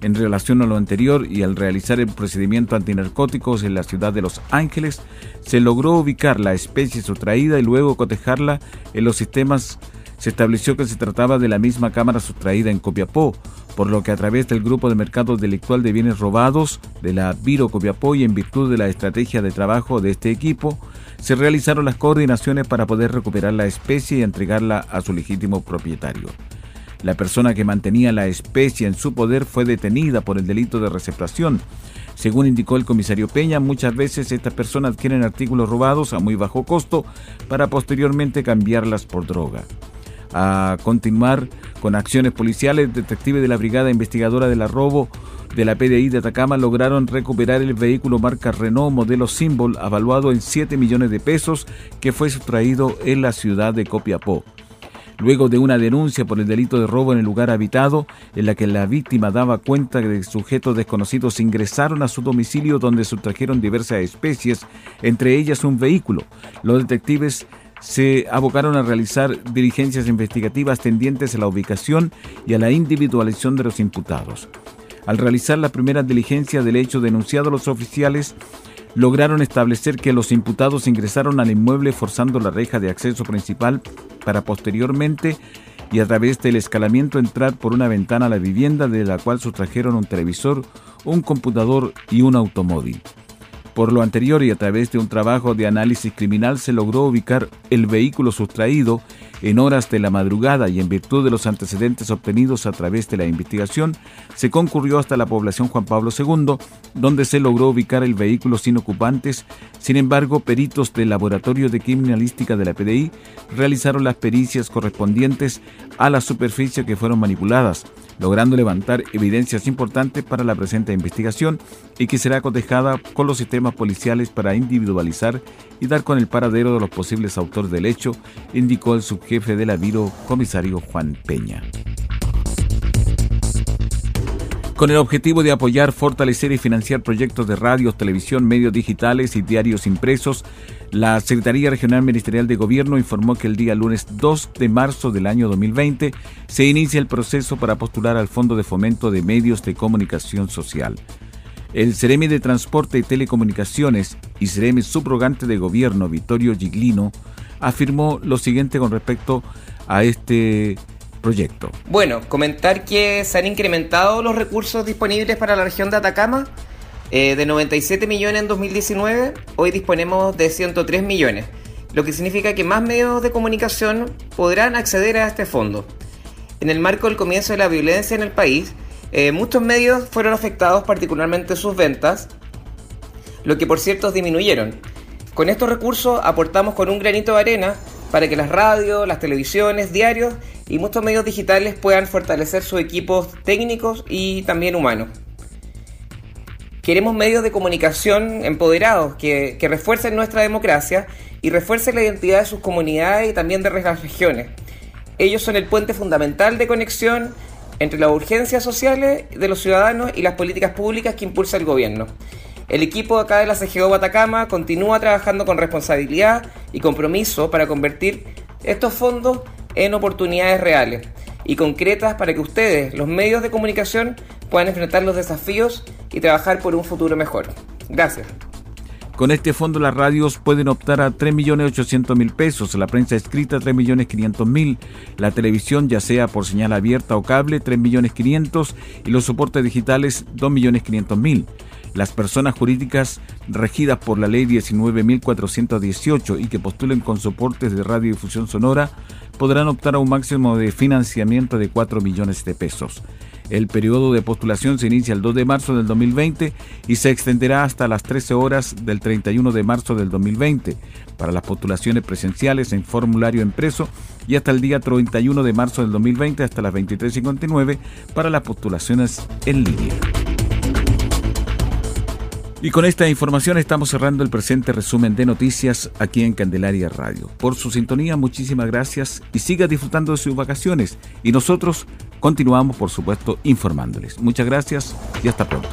En 0.02 0.16
relación 0.16 0.60
a 0.62 0.66
lo 0.66 0.76
anterior 0.76 1.28
y 1.30 1.44
al 1.44 1.54
realizar 1.54 2.00
el 2.00 2.08
procedimiento 2.08 2.74
antinarcóticos 2.74 3.62
en 3.62 3.74
la 3.74 3.84
ciudad 3.84 4.12
de 4.12 4.20
Los 4.20 4.40
Ángeles, 4.50 5.00
se 5.42 5.60
logró 5.60 5.92
ubicar 5.92 6.40
la 6.40 6.54
especie 6.54 7.02
sustraída 7.02 7.60
y 7.60 7.62
luego 7.62 7.96
cotejarla 7.96 8.58
en 8.94 9.04
los 9.04 9.16
sistemas. 9.16 9.78
Se 10.22 10.30
estableció 10.30 10.76
que 10.76 10.86
se 10.86 10.94
trataba 10.94 11.40
de 11.40 11.48
la 11.48 11.58
misma 11.58 11.90
cámara 11.90 12.20
sustraída 12.20 12.70
en 12.70 12.78
Copiapó, 12.78 13.34
por 13.74 13.90
lo 13.90 14.04
que 14.04 14.12
a 14.12 14.16
través 14.16 14.46
del 14.46 14.62
grupo 14.62 14.88
de 14.88 14.94
mercado 14.94 15.36
delictual 15.36 15.82
de 15.82 15.90
bienes 15.90 16.20
robados 16.20 16.78
de 17.00 17.12
la 17.12 17.32
Viro 17.32 17.68
Copiapó 17.68 18.14
y 18.14 18.22
en 18.22 18.32
virtud 18.32 18.70
de 18.70 18.78
la 18.78 18.86
estrategia 18.86 19.42
de 19.42 19.50
trabajo 19.50 20.00
de 20.00 20.12
este 20.12 20.30
equipo, 20.30 20.78
se 21.20 21.34
realizaron 21.34 21.86
las 21.86 21.96
coordinaciones 21.96 22.68
para 22.68 22.86
poder 22.86 23.10
recuperar 23.10 23.52
la 23.54 23.66
especie 23.66 24.18
y 24.18 24.22
entregarla 24.22 24.86
a 24.92 25.00
su 25.00 25.12
legítimo 25.12 25.62
propietario. 25.62 26.28
La 27.02 27.14
persona 27.14 27.52
que 27.52 27.64
mantenía 27.64 28.12
la 28.12 28.28
especie 28.28 28.86
en 28.86 28.94
su 28.94 29.14
poder 29.14 29.44
fue 29.44 29.64
detenida 29.64 30.20
por 30.20 30.38
el 30.38 30.46
delito 30.46 30.78
de 30.78 30.88
receptación. 30.88 31.60
Según 32.14 32.46
indicó 32.46 32.76
el 32.76 32.84
comisario 32.84 33.26
Peña, 33.26 33.58
muchas 33.58 33.96
veces 33.96 34.30
estas 34.30 34.54
personas 34.54 34.92
adquieren 34.92 35.24
artículos 35.24 35.68
robados 35.68 36.12
a 36.12 36.20
muy 36.20 36.36
bajo 36.36 36.62
costo 36.62 37.04
para 37.48 37.66
posteriormente 37.66 38.44
cambiarlas 38.44 39.04
por 39.04 39.26
droga. 39.26 39.64
A 40.34 40.78
continuar 40.82 41.48
con 41.80 41.94
acciones 41.94 42.32
policiales, 42.32 42.92
detectives 42.94 43.42
de 43.42 43.48
la 43.48 43.56
Brigada 43.56 43.90
Investigadora 43.90 44.48
de 44.48 44.56
la 44.56 44.66
Robo 44.66 45.08
de 45.54 45.66
la 45.66 45.74
PDI 45.74 46.08
de 46.08 46.18
Atacama 46.18 46.56
lograron 46.56 47.06
recuperar 47.06 47.60
el 47.60 47.74
vehículo 47.74 48.18
marca 48.18 48.52
Renault 48.52 48.94
modelo 48.94 49.26
Symbol 49.26 49.76
avaluado 49.78 50.32
en 50.32 50.40
7 50.40 50.78
millones 50.78 51.10
de 51.10 51.20
pesos 51.20 51.66
que 52.00 52.12
fue 52.12 52.30
sustraído 52.30 52.96
en 53.04 53.20
la 53.20 53.32
ciudad 53.32 53.74
de 53.74 53.84
Copiapó. 53.84 54.44
Luego 55.18 55.48
de 55.48 55.58
una 55.58 55.78
denuncia 55.78 56.24
por 56.24 56.40
el 56.40 56.46
delito 56.46 56.80
de 56.80 56.86
robo 56.86 57.12
en 57.12 57.20
el 57.20 57.24
lugar 57.24 57.50
habitado, 57.50 58.06
en 58.34 58.46
la 58.46 58.54
que 58.54 58.66
la 58.66 58.86
víctima 58.86 59.30
daba 59.30 59.58
cuenta 59.58 60.00
de 60.00 60.24
sujetos 60.24 60.76
desconocidos 60.76 61.38
ingresaron 61.38 62.02
a 62.02 62.08
su 62.08 62.22
domicilio 62.22 62.78
donde 62.78 63.04
sustrajeron 63.04 63.60
diversas 63.60 63.98
especies, 63.98 64.66
entre 65.02 65.36
ellas 65.36 65.62
un 65.62 65.78
vehículo, 65.78 66.22
los 66.64 66.78
detectives 66.78 67.46
se 67.82 68.26
abocaron 68.30 68.76
a 68.76 68.82
realizar 68.82 69.42
diligencias 69.52 70.08
investigativas 70.08 70.80
tendientes 70.80 71.34
a 71.34 71.38
la 71.38 71.48
ubicación 71.48 72.12
y 72.46 72.54
a 72.54 72.58
la 72.58 72.70
individualización 72.70 73.56
de 73.56 73.64
los 73.64 73.80
imputados. 73.80 74.48
Al 75.04 75.18
realizar 75.18 75.58
la 75.58 75.70
primera 75.70 76.02
diligencia 76.02 76.62
del 76.62 76.76
hecho 76.76 77.00
denunciado, 77.00 77.50
los 77.50 77.66
oficiales 77.66 78.36
lograron 78.94 79.42
establecer 79.42 79.96
que 79.96 80.12
los 80.12 80.30
imputados 80.32 80.86
ingresaron 80.86 81.40
al 81.40 81.50
inmueble 81.50 81.92
forzando 81.92 82.38
la 82.38 82.50
reja 82.50 82.78
de 82.78 82.90
acceso 82.90 83.24
principal 83.24 83.80
para 84.24 84.42
posteriormente 84.42 85.36
y 85.90 85.98
a 85.98 86.06
través 86.06 86.38
del 86.38 86.56
escalamiento 86.56 87.18
entrar 87.18 87.54
por 87.56 87.74
una 87.74 87.88
ventana 87.88 88.26
a 88.26 88.28
la 88.28 88.38
vivienda 88.38 88.86
de 88.86 89.04
la 89.04 89.18
cual 89.18 89.40
sustrajeron 89.40 89.96
un 89.96 90.04
televisor, 90.04 90.64
un 91.04 91.20
computador 91.20 91.92
y 92.10 92.22
un 92.22 92.36
automóvil. 92.36 93.02
Por 93.74 93.92
lo 93.92 94.02
anterior 94.02 94.42
y 94.42 94.50
a 94.50 94.56
través 94.56 94.92
de 94.92 94.98
un 94.98 95.08
trabajo 95.08 95.54
de 95.54 95.66
análisis 95.66 96.12
criminal 96.14 96.58
se 96.58 96.72
logró 96.72 97.04
ubicar 97.04 97.48
el 97.70 97.86
vehículo 97.86 98.30
sustraído 98.30 99.00
en 99.42 99.58
horas 99.58 99.90
de 99.90 99.98
la 99.98 100.10
madrugada 100.10 100.68
y 100.68 100.78
en 100.78 100.88
virtud 100.88 101.24
de 101.24 101.30
los 101.30 101.46
antecedentes 101.46 102.10
obtenidos 102.10 102.66
a 102.66 102.72
través 102.72 103.08
de 103.08 103.16
la 103.16 103.26
investigación, 103.26 103.96
se 104.36 104.50
concurrió 104.50 104.98
hasta 104.98 105.16
la 105.16 105.26
población 105.26 105.68
Juan 105.68 105.84
Pablo 105.84 106.10
II, 106.16 106.56
donde 106.94 107.24
se 107.24 107.40
logró 107.40 107.70
ubicar 107.70 108.04
el 108.04 108.14
vehículo 108.14 108.56
sin 108.56 108.76
ocupantes. 108.76 109.44
Sin 109.80 109.96
embargo, 109.96 110.40
peritos 110.40 110.92
del 110.92 111.08
Laboratorio 111.08 111.68
de 111.68 111.80
Criminalística 111.80 112.56
de 112.56 112.64
la 112.64 112.74
PDI 112.74 113.10
realizaron 113.56 114.04
las 114.04 114.14
pericias 114.14 114.70
correspondientes 114.70 115.60
a 115.98 116.08
la 116.08 116.20
superficie 116.20 116.86
que 116.86 116.96
fueron 116.96 117.18
manipuladas 117.18 117.84
logrando 118.22 118.56
levantar 118.56 119.02
evidencias 119.12 119.66
importantes 119.66 120.22
para 120.22 120.44
la 120.44 120.54
presente 120.54 120.92
investigación 120.92 121.58
y 121.98 122.06
que 122.06 122.18
será 122.18 122.40
cotejada 122.40 122.98
con 123.12 123.26
los 123.26 123.38
sistemas 123.38 123.74
policiales 123.74 124.30
para 124.30 124.54
individualizar 124.54 125.42
y 125.80 125.88
dar 125.88 126.04
con 126.04 126.16
el 126.16 126.28
paradero 126.28 126.72
de 126.72 126.80
los 126.80 126.88
posibles 126.88 127.36
autores 127.36 127.70
del 127.70 127.84
hecho, 127.84 128.12
indicó 128.54 128.94
el 128.94 129.02
subjefe 129.02 129.56
de 129.56 129.66
la 129.66 129.76
comisario 130.28 130.80
Juan 130.80 131.18
Peña. 131.26 131.62
Con 134.82 134.90
el 134.90 134.96
objetivo 134.96 135.44
de 135.44 135.52
apoyar, 135.52 135.92
fortalecer 135.92 136.50
y 136.50 136.58
financiar 136.58 137.04
proyectos 137.04 137.46
de 137.46 137.54
radio, 137.54 137.92
televisión, 137.92 138.44
medios 138.44 138.72
digitales 138.72 139.36
y 139.36 139.42
diarios 139.42 139.86
impresos, 139.86 140.44
la 140.90 141.20
Secretaría 141.20 141.70
Regional 141.70 142.02
Ministerial 142.02 142.48
de 142.48 142.56
Gobierno 142.56 142.98
informó 142.98 143.36
que 143.36 143.46
el 143.46 143.54
día 143.54 143.76
lunes 143.76 144.08
2 144.10 144.50
de 144.58 144.68
marzo 144.68 145.12
del 145.12 145.28
año 145.28 145.46
2020 145.46 146.12
se 146.48 146.64
inicia 146.64 146.98
el 146.98 147.06
proceso 147.06 147.56
para 147.58 147.76
postular 147.76 148.16
al 148.16 148.26
Fondo 148.26 148.56
de 148.56 148.64
Fomento 148.64 149.12
de 149.12 149.22
Medios 149.22 149.62
de 149.62 149.74
Comunicación 149.74 150.48
Social. 150.48 150.96
El 151.74 151.94
Ceremi 151.94 152.26
de 152.26 152.40
Transporte 152.40 152.98
y 152.98 153.04
Telecomunicaciones 153.04 154.18
y 154.40 154.48
Ceremi 154.48 154.82
subrogante 154.82 155.46
de 155.46 155.58
gobierno, 155.58 156.08
Vittorio 156.08 156.58
Giglino, 156.58 157.12
afirmó 157.60 158.18
lo 158.24 158.36
siguiente 158.36 158.80
con 158.80 158.90
respecto 158.90 159.44
a 159.86 160.02
este 160.02 160.76
proyecto. 161.22 161.70
Bueno, 161.88 162.20
comentar 162.28 162.84
que 162.84 163.24
se 163.24 163.38
han 163.38 163.46
incrementado 163.46 164.22
los 164.22 164.34
recursos 164.34 164.84
disponibles 164.84 165.36
para 165.38 165.56
la 165.56 165.64
región 165.64 165.88
de 165.88 165.96
Atacama. 165.96 166.46
Eh, 167.10 167.36
de 167.36 167.44
97 167.44 168.06
millones 168.06 168.40
en 168.40 168.48
2019, 168.48 169.34
hoy 169.56 169.70
disponemos 169.70 170.34
de 170.34 170.48
103 170.48 171.02
millones, 171.02 171.44
lo 171.92 172.04
que 172.04 172.12
significa 172.14 172.54
que 172.54 172.64
más 172.64 172.80
medios 172.80 173.20
de 173.22 173.30
comunicación 173.30 174.10
podrán 174.34 174.76
acceder 174.76 175.18
a 175.18 175.26
este 175.26 175.44
fondo. 175.44 175.86
En 176.60 176.70
el 176.70 176.80
marco 176.80 177.08
del 177.08 177.18
comienzo 177.18 177.52
de 177.52 177.58
la 177.58 177.68
violencia 177.68 178.14
en 178.14 178.22
el 178.22 178.30
país, 178.30 178.72
eh, 179.12 179.30
muchos 179.30 179.60
medios 179.60 180.08
fueron 180.08 180.32
afectados, 180.32 180.84
particularmente 180.84 181.54
sus 181.54 181.76
ventas, 181.76 182.28
lo 183.44 183.58
que 183.58 183.66
por 183.66 183.78
cierto 183.78 184.10
disminuyeron. 184.10 184.80
Con 185.34 185.50
estos 185.50 185.68
recursos 185.68 186.18
aportamos 186.24 186.74
con 186.74 186.88
un 186.88 186.98
granito 186.98 187.34
de 187.34 187.40
arena 187.40 187.74
para 188.12 188.28
que 188.28 188.36
las 188.36 188.50
radios, 188.50 189.08
las 189.08 189.18
televisiones, 189.18 189.90
diarios 189.90 190.34
y 190.68 190.78
muchos 190.78 191.02
medios 191.02 191.24
digitales 191.24 191.74
puedan 191.74 192.06
fortalecer 192.06 192.62
sus 192.62 192.78
equipos 192.78 193.28
técnicos 193.42 194.04
y 194.06 194.42
también 194.42 194.76
humanos. 194.76 195.08
Queremos 196.82 197.14
medios 197.14 197.42
de 197.42 197.50
comunicación 197.50 198.44
empoderados 198.44 199.14
que, 199.14 199.56
que 199.58 199.66
refuercen 199.66 200.14
nuestra 200.14 200.42
democracia 200.42 201.06
y 201.40 201.48
refuercen 201.48 201.94
la 201.94 202.02
identidad 202.02 202.40
de 202.40 202.46
sus 202.46 202.60
comunidades 202.60 203.30
y 203.30 203.32
también 203.32 203.62
de 203.62 203.70
las 203.70 204.02
regiones. 204.02 204.48
Ellos 205.16 205.42
son 205.42 205.56
el 205.56 205.64
puente 205.64 205.94
fundamental 205.94 206.58
de 206.58 206.66
conexión 206.66 207.34
entre 207.78 207.98
las 207.98 208.10
urgencias 208.10 208.62
sociales 208.62 209.24
de 209.30 209.48
los 209.48 209.60
ciudadanos 209.62 210.12
y 210.14 210.20
las 210.20 210.34
políticas 210.34 210.72
públicas 210.72 211.14
que 211.14 211.24
impulsa 211.24 211.56
el 211.56 211.64
gobierno. 211.64 212.08
El 212.72 212.82
equipo 212.82 213.18
acá 213.18 213.38
de 213.40 213.46
la 213.46 213.54
CGO 213.54 213.94
Atacama 213.94 214.48
continúa 214.48 214.98
trabajando 214.98 215.44
con 215.44 215.58
responsabilidad 215.58 216.46
y 216.72 216.80
compromiso 216.80 217.50
para 217.50 217.66
convertir 217.66 218.24
estos 218.64 218.94
fondos 218.94 219.40
en 219.74 219.92
oportunidades 219.92 220.58
reales 220.58 221.06
y 221.44 221.56
concretas 221.56 222.14
para 222.14 222.32
que 222.32 222.40
ustedes, 222.40 222.94
los 222.94 223.06
medios 223.06 223.42
de 223.42 223.50
comunicación, 223.50 224.16
puedan 224.50 224.68
enfrentar 224.68 225.02
los 225.02 225.14
desafíos 225.14 225.84
y 226.10 226.20
trabajar 226.20 226.60
por 226.60 226.74
un 226.74 226.82
futuro 226.82 227.14
mejor. 227.14 227.48
Gracias. 227.90 228.26
Con 229.16 229.30
este 229.30 229.52
fondo 229.52 229.78
las 229.78 229.92
radios 229.92 230.38
pueden 230.38 230.68
optar 230.68 231.02
a 231.02 231.10
3.800.000 231.10 232.34
pesos, 232.34 232.74
la 232.74 232.86
prensa 232.86 233.16
escrita 233.16 233.58
3.500.000, 233.58 234.78
la 235.18 235.30
televisión 235.30 235.90
ya 235.90 236.00
sea 236.00 236.26
por 236.26 236.46
señal 236.46 236.72
abierta 236.72 237.16
o 237.16 237.22
cable 237.22 237.62
3.500.000 237.62 238.74
y 239.04 239.10
los 239.10 239.24
soportes 239.24 239.62
digitales 239.62 240.24
2.500.000. 240.34 241.44
Las 241.94 242.12
personas 242.12 242.54
jurídicas 242.54 243.20
regidas 243.48 243.98
por 243.98 244.18
la 244.18 244.28
ley 244.28 244.46
19.418 244.46 246.40
y 246.40 246.46
que 246.46 246.58
postulen 246.58 247.00
con 247.00 247.18
soportes 247.18 247.74
de 247.76 247.82
radiodifusión 247.82 248.48
sonora 248.48 248.90
podrán 249.38 249.68
optar 249.68 249.94
a 249.94 249.98
un 249.98 250.08
máximo 250.08 250.56
de 250.56 250.72
financiamiento 250.72 251.58
de 251.58 251.68
4 251.68 252.00
millones 252.00 252.44
de 252.44 252.54
pesos. 252.54 253.02
El 253.50 253.66
periodo 253.66 254.12
de 254.14 254.22
postulación 254.22 254.78
se 254.78 254.86
inicia 254.86 255.12
el 255.12 255.20
2 255.20 255.34
de 255.34 255.44
marzo 255.44 255.76
del 255.76 255.86
2020 255.86 256.52
y 256.86 256.96
se 256.96 257.10
extenderá 257.10 257.64
hasta 257.64 257.88
las 257.88 258.02
13 258.02 258.32
horas 258.34 258.74
del 258.86 259.00
31 259.00 259.52
de 259.52 259.62
marzo 259.62 259.94
del 259.94 260.08
2020 260.08 260.76
para 261.18 261.32
las 261.32 261.42
postulaciones 261.42 262.02
presenciales 262.02 262.72
en 262.72 262.84
formulario 262.84 263.42
impreso 263.42 263.88
y 264.26 264.36
hasta 264.36 264.52
el 264.52 264.60
día 264.60 264.80
31 264.80 265.42
de 265.42 265.52
marzo 265.52 265.82
del 265.82 265.92
2020 265.92 266.44
hasta 266.44 266.62
las 266.62 266.72
23.59 266.72 267.78
para 268.14 268.30
las 268.30 268.42
postulaciones 268.42 269.26
en 269.44 269.64
línea. 269.64 270.21
Y 272.64 272.70
con 272.70 272.84
esta 272.84 273.08
información 273.08 273.58
estamos 273.58 273.90
cerrando 273.90 274.22
el 274.22 274.30
presente 274.30 274.70
resumen 274.70 275.16
de 275.16 275.26
noticias 275.26 275.90
aquí 275.98 276.22
en 276.22 276.32
Candelaria 276.32 276.88
Radio. 276.88 277.28
Por 277.38 277.56
su 277.56 277.72
sintonía, 277.72 278.16
muchísimas 278.16 278.68
gracias 278.68 279.20
y 279.32 279.40
siga 279.40 279.66
disfrutando 279.66 280.12
de 280.12 280.18
sus 280.18 280.36
vacaciones. 280.36 280.96
Y 281.24 281.32
nosotros 281.32 281.88
continuamos, 282.20 282.76
por 282.76 282.88
supuesto, 282.88 283.40
informándoles. 283.42 284.20
Muchas 284.20 284.46
gracias 284.46 284.94
y 285.24 285.26
hasta 285.26 285.44
pronto. 285.48 285.68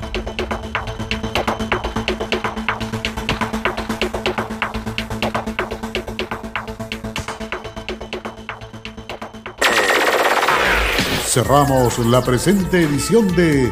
Cerramos 11.27 11.99
la 11.99 12.23
presente 12.23 12.81
edición 12.81 13.27
de 13.35 13.71